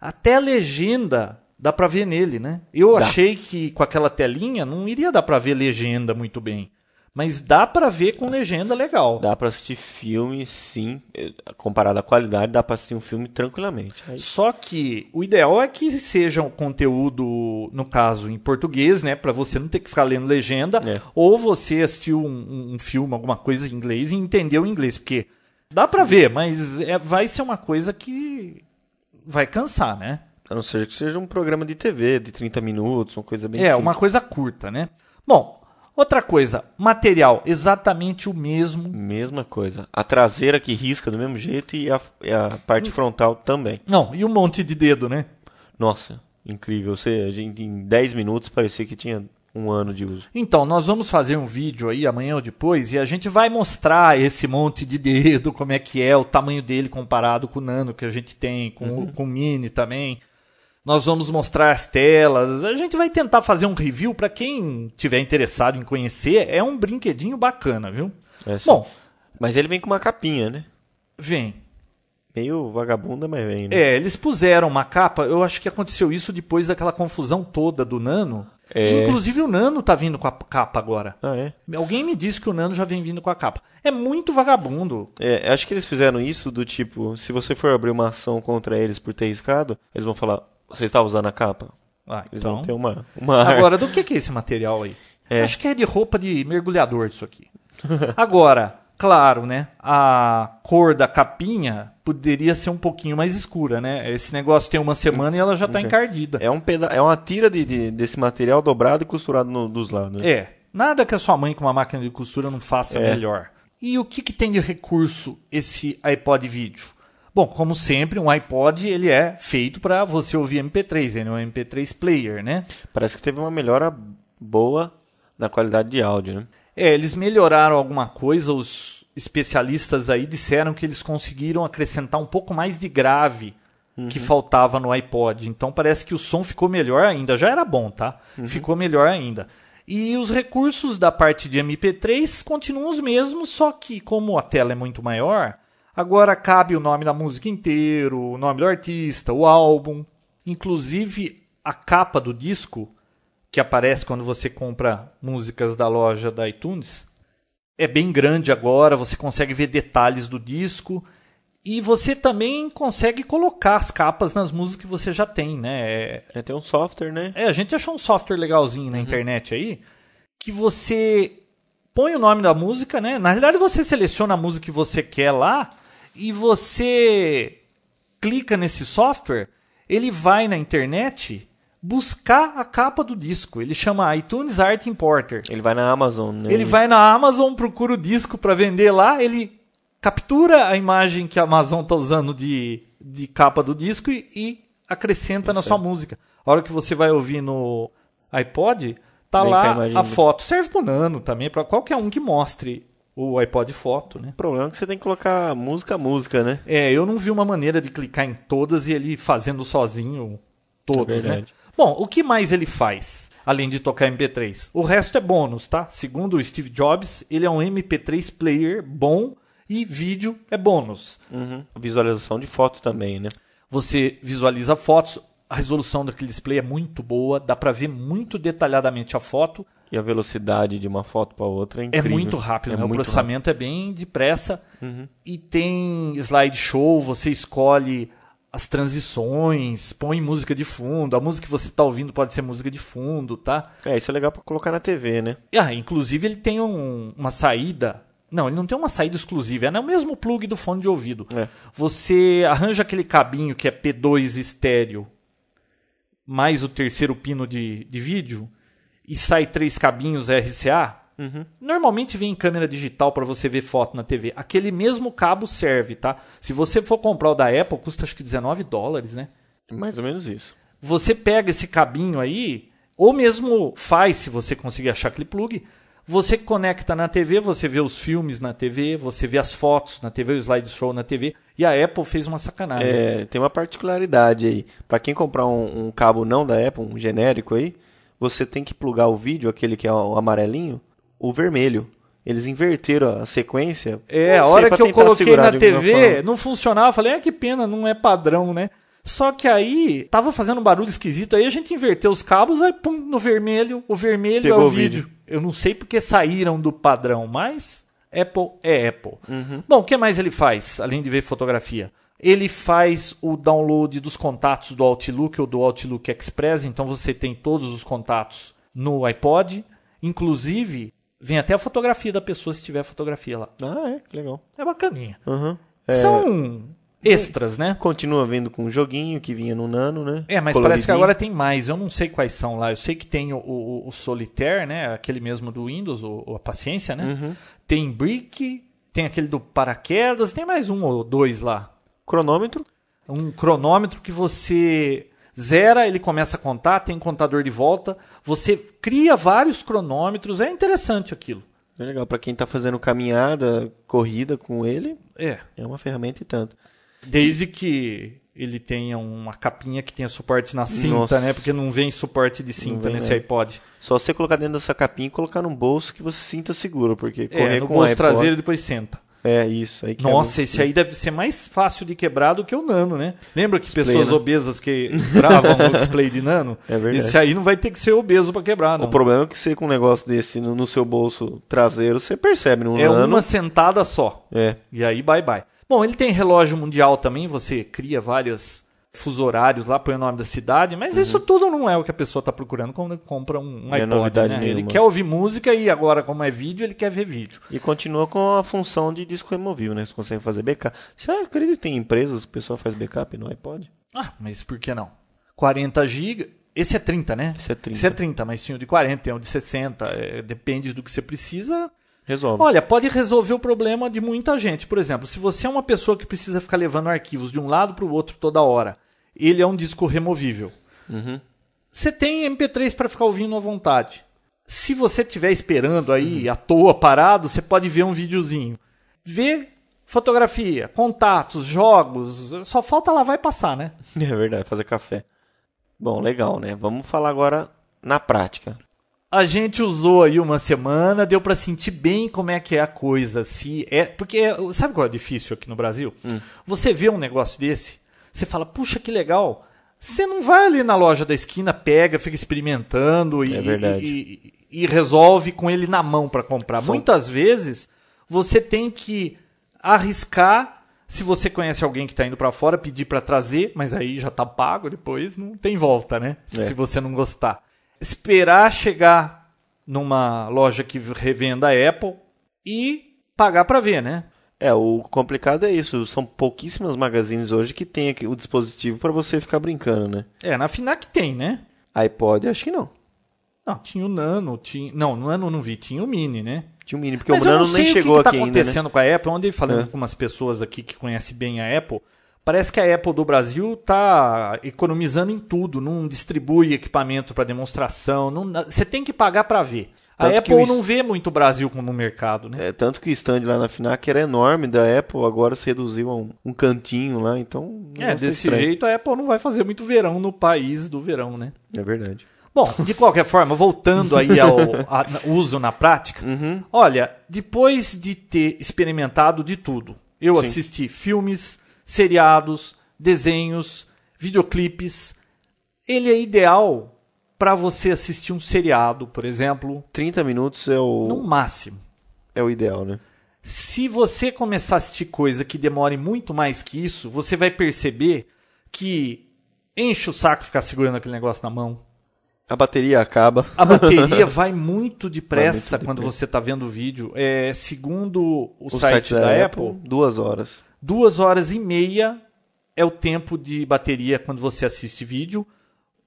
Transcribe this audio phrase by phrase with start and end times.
[0.00, 2.60] Até a legenda dá pra ver nele, né?
[2.72, 3.06] Eu Dá.
[3.06, 6.70] achei que com aquela telinha não iria dar pra ver legenda muito bem.
[7.16, 9.20] Mas dá pra ver com legenda legal.
[9.20, 11.00] Dá pra assistir filme, sim.
[11.56, 14.02] Comparado à qualidade, dá pra assistir um filme tranquilamente.
[14.08, 19.14] Aí- Só que o ideal é que seja um conteúdo, no caso, em português, né?
[19.14, 20.78] Pra você não ter que ficar lendo legenda.
[20.84, 21.00] É.
[21.14, 24.98] Ou você assistiu um, um filme, alguma coisa em inglês e entendeu o inglês.
[24.98, 25.26] Porque
[25.72, 28.64] dá pra ver, mas é- vai ser uma coisa que
[29.24, 30.18] vai cansar, né?
[30.50, 33.60] A não ser que seja um programa de TV de 30 minutos, uma coisa bem
[33.62, 33.80] é, simples.
[33.82, 34.88] uma coisa curta, né?
[35.26, 35.62] Bom,
[35.96, 36.64] outra coisa.
[36.76, 38.88] Material, exatamente o mesmo.
[38.88, 39.88] Mesma coisa.
[39.92, 43.80] A traseira que risca do mesmo jeito e a, e a parte frontal também.
[43.86, 45.26] Não, e um monte de dedo, né?
[45.78, 46.94] Nossa, incrível.
[46.96, 49.24] Você, a gente, em 10 minutos parecia que tinha
[49.54, 50.26] um ano de uso.
[50.34, 54.18] Então, nós vamos fazer um vídeo aí amanhã ou depois e a gente vai mostrar
[54.18, 57.94] esse monte de dedo, como é que é, o tamanho dele comparado com o Nano
[57.94, 60.18] que a gente tem, com, o, com o Mini também.
[60.84, 62.62] Nós vamos mostrar as telas.
[62.62, 66.46] A gente vai tentar fazer um review para quem tiver interessado em conhecer.
[66.48, 68.12] É um brinquedinho bacana, viu?
[68.46, 68.58] É.
[68.66, 68.86] Bom,
[69.40, 70.64] Mas ele vem com uma capinha, né?
[71.18, 71.54] vem.
[72.34, 73.76] Meio vagabunda, mas vem, né?
[73.76, 75.22] É, eles puseram uma capa.
[75.22, 78.44] Eu acho que aconteceu isso depois daquela confusão toda do Nano.
[78.74, 79.04] É.
[79.04, 81.14] Inclusive o Nano tá vindo com a capa agora.
[81.22, 81.52] Ah, é?
[81.76, 83.62] Alguém me disse que o Nano já vem vindo com a capa.
[83.84, 85.08] É muito vagabundo.
[85.20, 88.76] É, acho que eles fizeram isso do tipo, se você for abrir uma ação contra
[88.76, 90.42] eles por ter riscado, eles vão falar,
[90.74, 91.68] você está usando a capa?
[92.06, 92.56] Ah, Eles então.
[92.56, 94.94] vão ter uma, uma Agora, do que que é esse material aí?
[95.30, 95.42] É.
[95.42, 97.46] Acho que é de roupa de mergulhador isso aqui.
[98.16, 99.66] Agora, Claro, né?
[99.80, 104.08] A cor da capinha poderia ser um pouquinho mais escura, né?
[104.08, 106.38] Esse negócio tem uma semana e ela já está encardida.
[106.40, 109.90] É, um peda é uma tira de, de- desse material dobrado e costurado no- dos
[109.90, 110.22] lados.
[110.22, 110.30] né?
[110.30, 113.10] É, nada que a sua mãe com uma máquina de costura não faça É.
[113.14, 113.50] melhor.
[113.82, 116.86] E o que, que tem de recurso esse iPod vídeo?
[117.34, 121.50] Bom, como sempre, um iPod ele é feito para você ouvir MP3, ele é um
[121.50, 122.64] MP3 player, né?
[122.92, 123.92] Parece que teve uma melhora
[124.40, 124.92] boa
[125.36, 126.46] na qualidade de áudio, né?
[126.76, 132.54] É, eles melhoraram alguma coisa, os especialistas aí disseram que eles conseguiram acrescentar um pouco
[132.54, 133.54] mais de grave
[134.10, 135.48] que faltava no iPod.
[135.48, 137.36] Então parece que o som ficou melhor ainda.
[137.36, 138.18] Já era bom, tá?
[138.46, 139.46] Ficou melhor ainda.
[139.86, 144.72] E os recursos da parte de MP3 continuam os mesmos, só que como a tela
[144.72, 145.58] é muito maior,
[145.94, 150.04] agora cabe o nome da música inteiro, o nome do artista, o álbum,
[150.44, 152.94] inclusive a capa do disco
[153.50, 157.06] que aparece quando você compra músicas da loja da iTunes,
[157.78, 161.04] é bem grande agora, você consegue ver detalhes do disco
[161.64, 166.22] e você também consegue colocar as capas nas músicas que você já tem, né?
[166.34, 167.32] É, tem um software, né?
[167.34, 169.80] é, a gente achou um software legalzinho na internet aí
[170.38, 171.40] que você
[171.94, 173.18] põe o nome da música, né?
[173.18, 175.70] Na realidade você seleciona a música que você quer lá
[176.14, 177.58] e você
[178.20, 179.48] clica nesse software,
[179.88, 181.48] ele vai na internet
[181.82, 183.60] buscar a capa do disco.
[183.60, 185.42] Ele chama iTunes Art Importer.
[185.50, 186.52] Ele vai na Amazon, né?
[186.52, 189.60] Ele vai na Amazon, procura o disco para vender lá, ele
[190.00, 194.64] captura a imagem que a Amazon está usando de, de capa do disco e, e
[194.88, 196.18] acrescenta na sua música.
[196.44, 197.90] A hora que você vai ouvir no
[198.32, 198.96] iPod,
[199.30, 200.42] tá Vem a lá a do- foto.
[200.42, 204.30] Serve pro Nano também, para qualquer um que mostre o iPod foto, né?
[204.30, 206.60] O problema é que você tem que colocar música a música, né?
[206.66, 210.38] É, eu não vi uma maneira de clicar em todas e ele fazendo sozinho
[210.84, 211.44] todos, É né?
[211.76, 214.70] Bom, o que mais ele faz, além de tocar MP3?
[214.72, 215.88] O resto é bônus, tá?
[215.88, 219.34] Segundo o Steve Jobs, ele é um MP3 player bom
[219.68, 221.18] e vídeo é bônus.
[221.32, 221.64] Uhum.
[221.80, 223.28] Visualização de foto também, né?
[223.68, 225.18] Você visualiza fotos,
[225.50, 229.66] a resolução daquele display é muito boa, dá pra ver muito detalhadamente a foto.
[229.94, 232.10] E a velocidade de uma foto para outra é É incrível.
[232.10, 232.82] muito rápido, É né?
[232.84, 234.60] o muito processamento é bem depressa.
[235.24, 238.10] E tem slideshow, você escolhe
[238.52, 241.16] as transições, põe música de fundo.
[241.16, 243.54] A música que você está ouvindo pode ser música de fundo, tá?
[243.58, 243.88] rápido.
[243.92, 245.36] É, isso é legal para colocar na TV, né?
[245.56, 248.02] Ah, inclusive ele tem um- uma saída.
[248.30, 251.24] Não, ele não tem uma saída exclusiva, é no mesmo plug do fone de ouvido.
[251.36, 251.46] É.
[251.72, 255.06] Você arranja aquele cabinho que é P2 estéreo,
[256.26, 258.48] mais o terceiro pino de, de vídeo,
[259.06, 261.00] e sai três cabinhos RCA.
[261.60, 264.32] Normalmente vem em câmera digital para você ver foto na TV.
[264.34, 266.16] Aquele mesmo cabo serve, tá?
[266.40, 269.28] Se você for comprar o da Apple, custa acho que 19 dólares, né?
[269.70, 270.54] Mais ou menos isso.
[270.80, 275.64] você pega esse cabinho aí, ou mesmo faz, se você conseguir achar aquele plug,
[276.06, 280.10] você conecta na TV, você vê os filmes na TV, você vê as fotos na
[280.10, 282.86] TV, o slideshow na TV, e a Apple fez uma sacanagem.
[282.86, 284.66] É, tem uma particularidade aí.
[284.86, 287.74] Para quem comprar um, um cabo não da Apple, um genérico aí,
[288.30, 290.80] você tem que plugar o vídeo, aquele que é o amarelinho,
[291.18, 291.86] o vermelho.
[292.24, 294.00] Eles inverteram a sequência.
[294.08, 296.88] É, a hora que eu coloquei na TV, não funcionava.
[296.88, 298.70] Eu falei, ah, que pena, não é padrão, né?
[299.02, 302.72] Só que aí tava fazendo um barulho esquisito, aí a gente inverteu os cabos, aí
[302.72, 305.02] pum, no vermelho, o vermelho Pegou é o o vídeo.
[305.02, 305.10] vídeo.
[305.26, 309.18] Eu não sei porque saíram do padrão, mas Apple é Apple.
[309.28, 309.62] Uhum.
[309.68, 311.92] Bom, o que mais ele faz, além de ver fotografia?
[312.26, 317.34] Ele faz o download dos contatos do Outlook ou do Outlook Express, então você tem
[317.34, 319.62] todos os contatos no iPod,
[320.02, 323.48] inclusive vem até a fotografia da pessoa se tiver fotografia lá.
[323.62, 324.40] Ah, é, que legal.
[324.56, 325.18] É bacaninha.
[325.26, 325.56] Uhum.
[325.88, 326.62] São
[327.04, 327.76] extras, né?
[327.78, 330.24] Continua vindo com um joguinho que vinha no Nano, né?
[330.26, 331.68] É, mas parece que agora tem mais.
[331.68, 332.72] Eu não sei quais são lá.
[332.72, 334.94] Eu sei que tem o, o, o Solitaire, né?
[334.94, 337.04] Aquele mesmo do Windows, o, o- a Paciência, né?
[337.20, 337.36] Uhum.
[337.66, 341.73] Tem Brick, tem aquele do Paraquedas, tem mais um ou dois lá.
[342.06, 342.64] Cronômetro.
[343.08, 345.06] Um cronômetro que você
[345.38, 347.96] zera, ele começa a contar, tem um contador de volta.
[348.22, 350.40] Você cria vários cronômetros.
[350.40, 351.42] É interessante aquilo.
[351.78, 352.06] É legal.
[352.06, 355.38] Pra quem tá fazendo caminhada, corrida com ele, É.
[355.56, 356.56] é uma ferramenta e tanto.
[357.06, 361.20] Desde que ele tenha uma capinha que tenha suporte na cinta, Nossa.
[361.20, 361.32] né?
[361.32, 363.16] Porque não vem suporte de cinta vem, nesse né?
[363.16, 363.60] iPod.
[363.80, 367.28] Só você colocar dentro dessa capinha e colocar num bolso que você sinta seguro, porque
[367.28, 367.96] correr É, no com bolso o iPod...
[367.96, 368.98] traseiro e depois senta.
[369.24, 369.86] É, isso.
[369.86, 372.60] Aí que é Nossa, esse aí deve ser mais fácil de quebrar do que o
[372.60, 373.14] Nano, né?
[373.34, 374.14] Lembra que Display, pessoas né?
[374.14, 376.58] obesas que gravam no display de Nano?
[376.68, 376.98] É verdade.
[376.98, 378.86] Esse aí não vai ter que ser obeso para quebrar, não.
[378.86, 382.16] O problema é que você com um negócio desse no, no seu bolso traseiro, você
[382.16, 383.06] percebe no É Nano...
[383.06, 384.26] uma sentada só.
[384.32, 384.56] É.
[384.70, 385.44] E aí, bye bye.
[385.68, 388.63] Bom, ele tem relógio mundial também, você cria várias
[388.94, 391.90] fuso horários lá, põe o nome da cidade, mas isso tudo não é o que
[391.90, 394.48] a pessoa está procurando quando compra um, Não é iPod, novidade né?
[394.48, 397.40] Ele quer ouvir música e agora, como é vídeo, ele quer ver vídeo.
[397.50, 399.84] E continua com a função de disco removível, né?
[399.84, 400.76] Você consegue fazer backup.
[400.96, 403.70] Você acredita que tem empresas que o pessoal faz backup no iPod?
[403.94, 404.90] Ah, mas por que não?
[405.36, 406.30] 40 GB.
[406.54, 407.34] Esse é 30, né?
[407.36, 407.76] Esse é 30.
[407.76, 409.86] Esse é 30, mas tinha o de 40, tem o de 60.
[409.86, 411.70] é, depende do que você precisa.
[412.06, 412.42] Resolve.
[412.42, 414.66] Olha, pode resolver o problema de muita gente.
[414.66, 417.74] Por exemplo, se você é uma pessoa que precisa ficar levando arquivos de um lado
[417.74, 418.76] para o outro toda hora,
[419.16, 420.52] ele é um disco removível.
[420.88, 421.20] Uhum.
[421.70, 424.04] Você tem MP3 para ficar ouvindo à vontade.
[424.46, 428.58] Se você estiver esperando aí à toa parado, você pode ver um videozinho.
[429.04, 429.48] Ver
[429.86, 433.72] fotografia, contatos, jogos, só falta lavar e passar, né?
[433.96, 435.04] É verdade, fazer café.
[435.78, 436.54] Bom, legal, né?
[436.54, 437.50] Vamos falar agora
[437.82, 438.58] na prática.
[439.10, 442.66] A gente usou aí uma semana, deu pra sentir bem como é que é a
[442.66, 443.22] coisa.
[443.22, 444.22] Se é, porque
[444.52, 445.94] sabe qual é difícil aqui no Brasil?
[446.44, 447.78] Você vê um negócio desse,
[448.18, 449.46] você fala, puxa que legal.
[449.78, 454.62] Você não vai ali na loja da esquina, pega, fica experimentando e, É e- e-
[454.62, 456.62] e resolve com ele na mão pra comprar.
[456.62, 457.68] São- Muitas vezes
[458.08, 459.18] você tem que
[459.60, 460.62] arriscar.
[460.86, 464.10] Se você conhece alguém que está indo pra fora, pedir pra trazer, mas aí já
[464.10, 466.18] tá pago, depois não tem volta, né?
[466.32, 466.36] É.
[466.36, 467.42] Se você não gostar.
[467.80, 469.30] Esperar chegar
[469.66, 471.94] numa loja que revenda a Apple
[472.46, 474.04] e pagar pra ver, né?
[474.40, 475.86] É, o complicado é isso.
[475.86, 480.04] São pouquíssimas magazines hoje que tem aqui o dispositivo para você ficar brincando, né?
[480.22, 481.40] É, na Finac tem, né?
[481.74, 482.68] iPod, acho que não.
[483.46, 484.72] Não, tinha o Nano, tinha.
[484.74, 486.44] Não, no Nano não vi, tinha o Mini, né?
[486.64, 488.08] Tinha um mini, porque Mas o eu Nano não nem sei chegou o que, que
[488.08, 488.40] aqui tá ainda, né?
[488.40, 489.12] acontecendo com a Apple.
[489.12, 489.66] Andei falando É.
[489.66, 491.80] com umas pessoas aqui que conhecem bem a Apple.
[492.24, 498.10] Parece que a Apple do Brasil tá economizando em tudo, não distribui equipamento para demonstração,
[498.10, 499.70] não- você tem que pagar para ver.
[499.96, 502.48] A Tanto Apple o- não vê muito o Brasil como um mercado, né?
[502.48, 505.88] É, tanto que o stand lá na Finac era enorme da Apple, agora se reduziu
[505.90, 507.70] a um, um cantinho lá, então...
[507.78, 508.42] É, desse estranho.
[508.42, 511.32] jeito a Apple não vai fazer muito verão no país do verão, né?
[511.56, 512.06] É verdade.
[512.34, 516.42] Bom, de qualquer forma, voltando aí ao a- uso na prática, Uhum.
[516.52, 520.20] olha, depois de ter experimentado de tudo, eu Sim.
[520.22, 524.94] assisti filmes, seriados, desenhos, videoclipes,
[525.68, 526.73] ele é ideal
[527.18, 531.58] para você assistir um seriado, por exemplo, 30 minutos é o, no máximo.
[532.14, 532.78] é o ideal, né?
[533.22, 538.06] Se você começar a assistir coisa que demore muito mais que isso, você vai perceber
[538.52, 539.08] que
[539.56, 541.58] enche o saco ficar segurando aquele negócio na mão.
[542.28, 543.26] A bateria acaba.
[543.36, 545.98] A bateria vai muito depressa Vai muito quando depressa.
[545.98, 546.92] você está vendo o vídeo.
[546.94, 550.40] É, segundo o, site, da, Apple, duas horas.
[550.60, 552.00] duas horas e meia
[552.56, 555.26] é o tempo de bateria quando você assiste vídeo.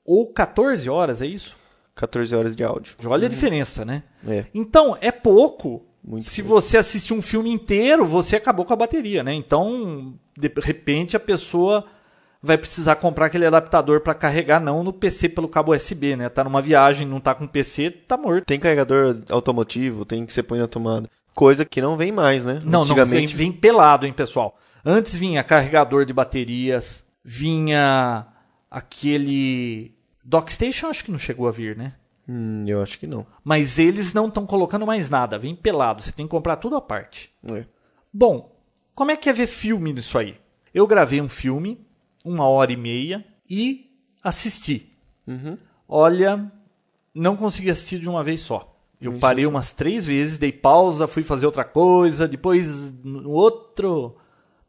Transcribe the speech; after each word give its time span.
Ou 0.08 0.32
14 0.32 0.90
horas, 0.90 1.22
é 1.22 1.28
isso? 1.28 1.58
14 1.94 2.34
horas 2.34 2.56
de 2.56 2.64
áudio. 2.64 2.96
Olha 3.06 3.28
a 3.28 3.30
diferença, 3.30 3.84
né? 3.84 4.04
É. 4.26 4.46
Então, 4.54 4.98
é 5.02 5.12
pouco. 5.12 5.86
Muito 6.04 6.24
Se 6.24 6.42
pouco. 6.42 6.62
você 6.62 6.78
assistir 6.78 7.14
um 7.14 7.22
filme 7.22 7.52
inteiro, 7.52 8.06
você 8.06 8.38
acabou 8.38 8.64
com 8.64 8.72
a 8.72 8.78
bateria, 8.78 9.22
né? 9.24 9.34
Então, 9.34 10.14
de 10.38 10.50
repente, 10.64 11.18
a 11.18 11.20
pessoa 11.20 11.84
vai 12.42 12.58
precisar 12.58 12.96
comprar 12.96 13.26
aquele 13.26 13.46
adaptador 13.46 14.00
para 14.00 14.14
carregar 14.14 14.62
não 14.62 14.84
no 14.84 14.94
PC 14.94 15.28
pelo 15.30 15.50
cabo 15.50 15.76
USB, 15.76 16.16
né? 16.16 16.30
Tá 16.30 16.44
numa 16.44 16.62
viagem, 16.62 17.06
não 17.06 17.20
tá 17.20 17.36
com 17.36 17.46
PC, 17.46 17.92
tá 17.92 18.16
morto. 18.16 18.46
Tem 18.46 18.60
carregador 18.60 19.18
automotivo, 19.30 20.06
tem 20.06 20.26
que 20.26 20.32
você 20.32 20.42
põe 20.42 20.60
na 20.60 20.68
tomada. 20.68 21.10
Coisa 21.36 21.66
que 21.66 21.82
não 21.82 21.98
vem 21.98 22.12
mais, 22.12 22.46
né? 22.46 22.62
Não, 22.64 22.86
não, 22.86 23.06
vem, 23.06 23.28
vem 23.28 23.52
pelado, 23.52 24.06
hein, 24.06 24.14
pessoal. 24.14 24.58
Antes 24.86 25.16
vinha 25.16 25.44
carregador 25.44 26.06
de 26.06 26.14
baterias, 26.14 27.04
vinha 27.24 28.26
aquele. 28.72 29.97
Dockstation 30.28 30.88
acho 30.88 31.06
que 31.06 31.12
não 31.12 31.18
chegou 31.18 31.48
a 31.48 31.52
vir, 31.52 31.78
né? 31.78 31.94
Hum, 32.28 32.66
eu 32.68 32.84
acho 32.84 33.00
que 33.00 33.08
não. 33.08 33.26
Mas 33.46 33.80
eles 33.80 34.14
não 34.14 34.28
estão 34.28 34.46
colocando 34.46 34.86
mais 34.86 35.10
nada, 35.10 35.40
vem 35.40 35.56
pelado, 35.56 36.04
você 36.04 36.12
tem 36.12 36.26
que 36.26 36.32
comprar 36.32 36.58
tudo 36.58 36.76
à 36.76 36.82
parte. 36.82 37.34
É. 37.46 37.66
Bom, 38.14 38.54
como 38.94 39.10
é 39.10 39.16
que 39.16 39.30
é 39.30 39.34
ver 39.34 39.48
filme 39.48 39.94
nisso 39.94 40.18
aí? 40.18 40.36
Eu 40.74 40.86
gravei 40.86 41.22
um 41.22 41.30
filme, 41.30 41.80
uma 42.26 42.46
hora 42.46 42.74
e 42.74 42.76
meia, 42.76 43.26
e 43.50 43.90
assisti. 44.22 44.92
Uhum. 45.26 45.58
Olha, 45.88 46.52
não 47.16 47.38
consegui 47.38 47.70
assistir 47.70 47.98
de 47.98 48.10
uma 48.10 48.22
vez 48.22 48.42
só. 48.42 48.78
Eu 49.00 49.12
Isso, 49.12 49.22
parei 49.22 49.46
umas 49.46 49.72
três 49.72 50.06
vezes, 50.06 50.38
dei 50.38 50.52
pausa, 50.52 51.08
fui 51.08 51.24
fazer 51.24 51.46
outra 51.46 51.64
coisa, 51.64 52.28
depois, 52.28 52.92
no 53.02 53.30
outro 53.30 54.18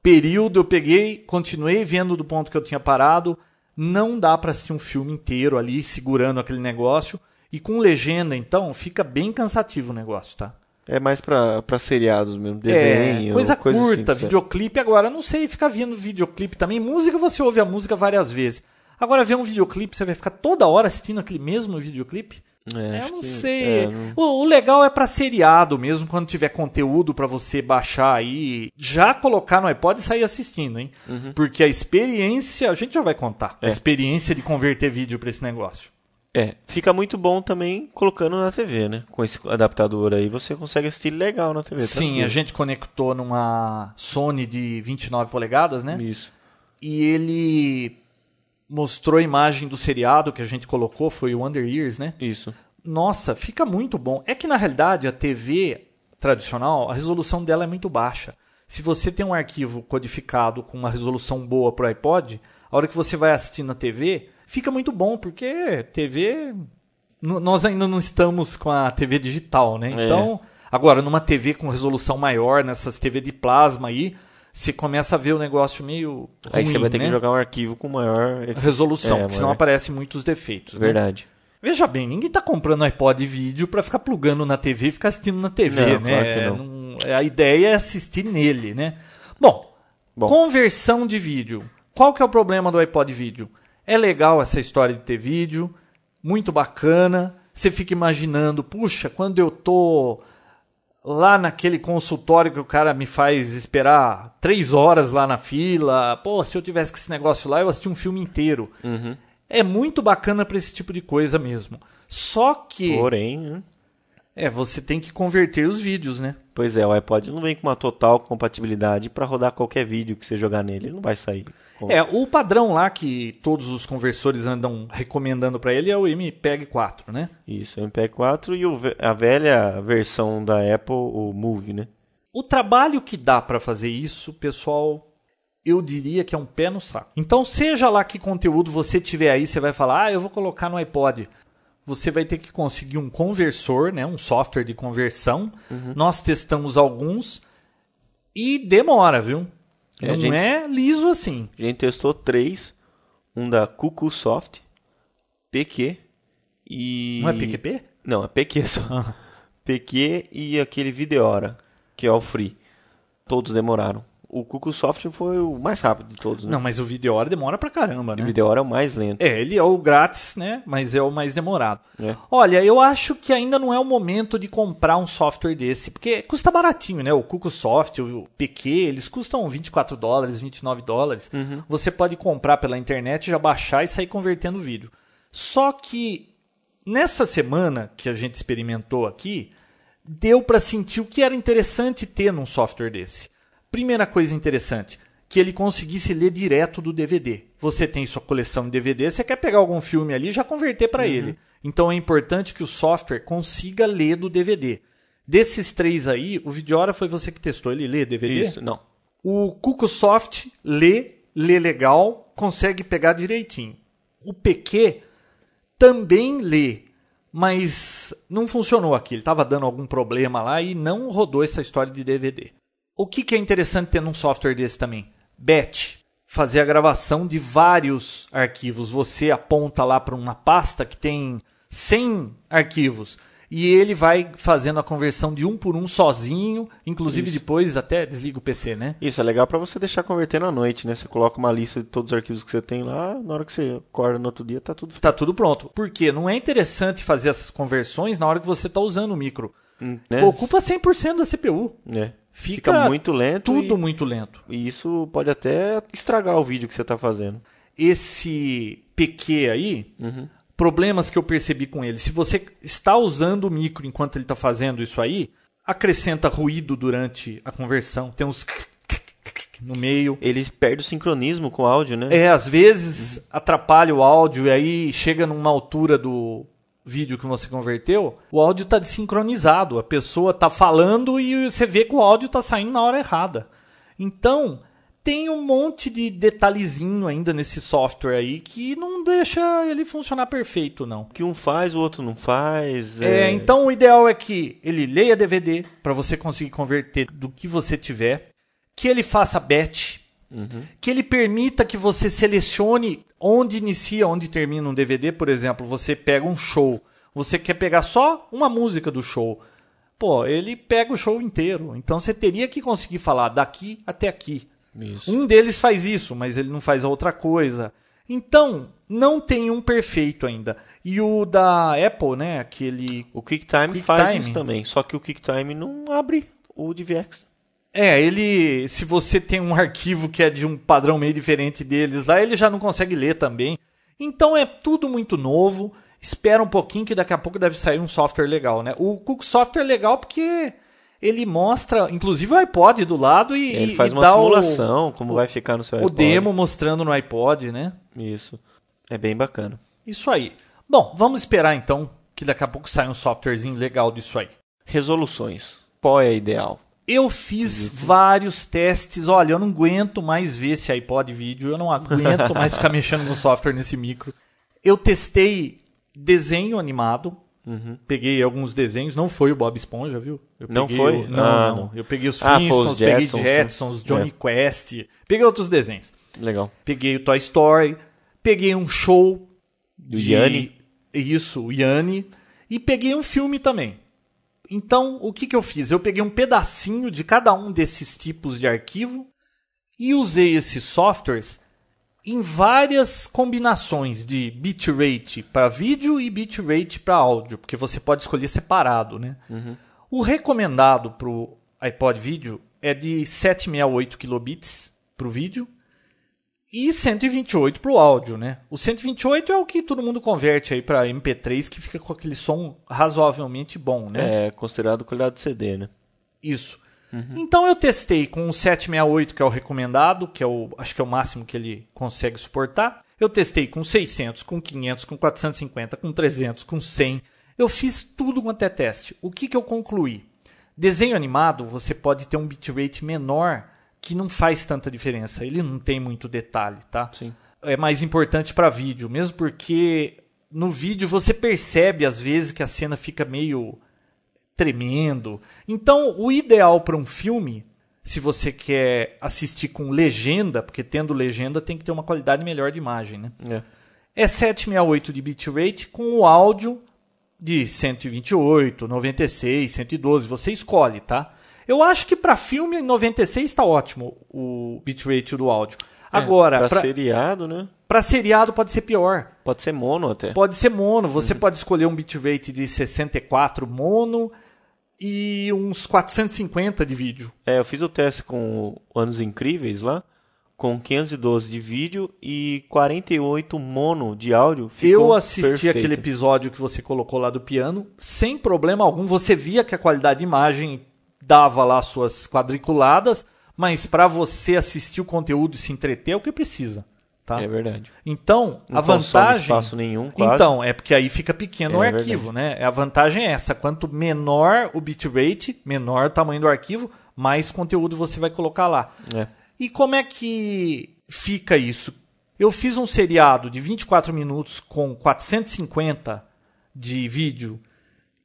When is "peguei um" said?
378.23-378.69, 382.59-383.03, 385.81-386.11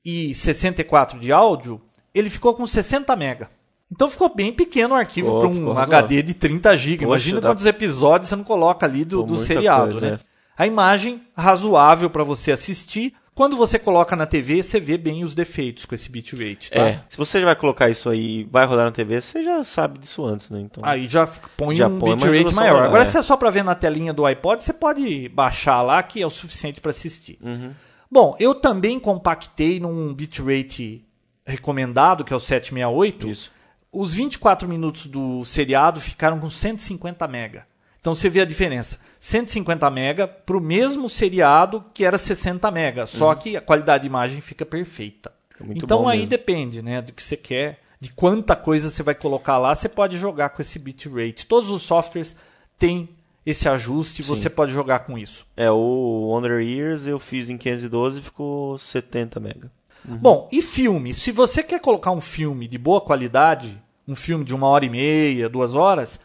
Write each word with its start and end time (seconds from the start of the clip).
e 0.06 0.34
64 0.34 1.20
de 1.20 1.32
áudio, 1.34 1.82
ele 2.14 2.30
ficou 2.30 2.54
com 2.54 2.66
60 2.66 3.16
mega. 3.16 3.50
Então 3.92 4.10
ficou 4.10 4.34
bem 4.34 4.52
pequeno 4.52 4.96
o 4.96 4.98
arquivo 4.98 5.40
para 5.40 5.48
um 5.48 5.78
HD 5.78 6.24
de 6.24 6.34
30 6.34 6.76
GB. 6.76 7.04
Imagina 7.06 7.40
dá- 7.42 7.50
quantos 7.50 7.66
episódios 7.66 8.30
você 8.30 8.36
não 8.36 8.44
coloca 8.44 8.86
ali 8.86 9.06
do, 9.06 9.22
do 9.24 9.38
seriado, 9.38 9.92
coisa, 9.92 10.02
né? 10.12 10.20
é. 10.20 10.34
A 10.64 10.68
imagem 10.68 11.22
razoável 11.36 12.10
para 12.10 12.24
você 12.24 12.52
assistir. 12.52 13.14
Quando 13.36 13.58
você 13.58 13.80
coloca 13.80 14.16
na 14.16 14.28
TV, 14.28 14.62
você 14.62 14.80
vê 14.80 14.96
bem 14.96 15.24
os 15.24 15.34
defeitos 15.34 15.86
com 15.86 15.96
esse 15.96 16.12
bitrate, 16.12 16.70
tá? 16.70 16.80
É, 16.80 17.00
se 17.10 17.18
você 17.18 17.44
vai 17.44 17.56
colocar 17.56 17.90
isso 17.90 18.08
aí 18.08 18.42
e 18.42 18.44
vai 18.44 18.64
rodar 18.68 18.86
na 18.86 18.92
TV, 18.92 19.20
você 19.20 19.42
já 19.42 19.64
sabe 19.64 19.98
disso 19.98 20.24
antes, 20.24 20.52
né? 20.52 20.60
Então, 20.60 20.84
Aí 20.86 21.08
já 21.08 21.28
põe 21.58 21.76
Já 21.76 21.88
um 21.88 21.98
bitrate 21.98 22.54
maior. 22.54 22.74
maior, 22.74 22.86
Agora, 22.86 23.02
é. 23.02 23.06
se 23.06 23.18
é 23.18 23.22
só 23.24 23.36
para 23.36 23.50
ver 23.50 23.64
na 23.64 23.74
telinha 23.74 24.14
do 24.14 24.24
iPod, 24.24 24.64
você 24.64 24.72
pode 24.72 25.28
baixar 25.30 25.82
lá, 25.82 26.04
que 26.04 26.22
é 26.22 26.28
o 26.28 26.30
suficiente 26.30 26.80
para 26.80 26.92
assistir. 26.92 27.40
Uhum. 27.42 27.72
Bom, 28.12 28.36
eu 28.40 28.54
também 28.54 29.00
compactei 29.00 29.80
num 29.80 30.14
bitrate 30.14 31.04
recomendado, 31.46 32.24
que 32.24 32.34
é 32.34 32.36
o 32.36 32.40
768. 32.40 33.30
Isso. 33.30 33.52
Os 33.92 34.14
24 34.14 34.68
minutos 34.68 35.08
do 35.08 35.46
seriado 35.46 36.02
ficaram 36.02 36.40
com 36.40 36.50
150 36.50 37.28
mega. 37.28 37.68
Então 38.02 38.14
você 38.14 38.30
vê 38.30 38.42
a 38.42 38.46
diferença. 38.46 39.00
150 39.20 39.90
mega 39.90 40.28
para 40.28 40.58
o 40.58 40.62
mesmo 40.62 41.08
seriado 41.08 41.86
que 41.94 42.04
era 42.04 42.18
60 42.18 42.70
mega. 42.70 43.06
Só 43.06 43.34
que 43.34 43.56
a 43.56 43.62
qualidade 43.62 44.02
de 44.02 44.08
imagem 44.08 44.42
fica 44.42 44.66
perfeita. 44.66 45.32
Uhum. 45.60 45.68
Fica 45.68 45.86
então 45.86 46.08
aí 46.08 46.18
mesmo. 46.18 46.30
depende, 46.30 46.82
né, 46.82 47.02
do 47.02 47.14
que 47.14 47.24
você 47.24 47.38
quer, 47.38 47.80
de 48.00 48.12
quanta 48.12 48.56
coisa 48.56 48.90
você 48.90 49.02
vai 49.02 49.16
colocar 49.16 49.58
lá, 49.58 49.74
você 49.74 49.88
pode 49.88 50.18
jogar 50.18 50.50
com 50.50 50.62
esse 50.62 50.78
bitrate. 50.78 51.46
Todos 51.46 51.70
os 51.70 51.84
softwares 51.84 52.36
têm 52.78 53.08
esse 53.46 53.70
ajuste, 53.70 54.22
você 54.24 54.50
pode 54.50 54.74
jogar 54.74 55.00
com 55.00 55.18
isso. 55.18 55.46
É, 55.56 55.72
o 55.72 56.28
Wonder 56.28 56.62
Years 56.62 57.08
eu 57.08 57.20
fiz 57.20 57.50
em 57.50 57.58
512 57.58 58.20
e 58.20 58.22
ficou 58.22 58.78
70 58.78 59.40
mega. 59.40 59.72
Bom, 60.06 60.48
e 60.52 60.62
filme? 60.62 61.14
Se 61.14 61.32
você 61.32 61.64
quer 61.64 61.80
colocar 61.80 62.12
um 62.12 62.22
filme 62.22 62.68
de 62.68 62.78
boa 62.78 63.00
qualidade, 63.02 63.82
um 64.08 64.16
filme 64.16 64.44
de 64.44 64.54
uma 64.54 64.68
hora 64.68 64.86
e 64.86 64.90
meia, 64.90 65.48
duas 65.50 65.76
horas, 65.76 66.20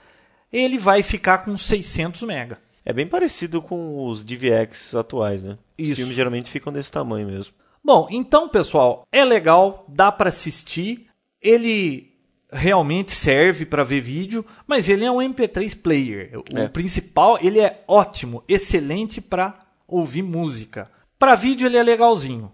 ele 0.52 0.78
vai 0.78 1.02
ficar 1.02 1.38
com 1.38 1.56
600 1.56 2.22
mega. 2.22 2.58
É 2.84 2.92
bem 2.92 3.06
parecido 3.06 3.60
com 3.60 4.06
os 4.06 4.24
DVX 4.24 4.94
atuais, 4.94 5.42
né? 5.42 5.58
Isso. 5.76 5.92
Os 5.92 5.98
filmes 5.98 6.16
geralmente 6.16 6.50
ficam 6.50 6.72
desse 6.72 6.90
tamanho 6.90 7.26
mesmo. 7.26 7.52
Bom, 7.84 8.08
então, 8.10 8.48
pessoal, 8.48 9.06
é 9.12 9.24
legal, 9.24 9.84
dá 9.88 10.10
para 10.10 10.28
assistir. 10.28 11.06
Ele 11.40 12.08
realmente 12.50 13.12
serve 13.12 13.66
para 13.66 13.84
ver 13.84 14.00
vídeo, 14.00 14.44
mas 14.66 14.88
ele 14.88 15.04
é 15.04 15.10
um 15.10 15.18
MP3 15.20 15.76
player. 15.80 16.32
O 16.52 16.58
É. 16.58 16.66
principal, 16.68 17.38
ele 17.40 17.60
é 17.60 17.84
ótimo, 17.86 18.42
excelente 18.48 19.20
para 19.20 19.54
ouvir 19.86 20.22
música. 20.22 20.90
Para 21.18 21.34
vídeo 21.34 21.66
ele 21.66 21.76
é 21.76 21.82
legalzinho. 21.82 22.50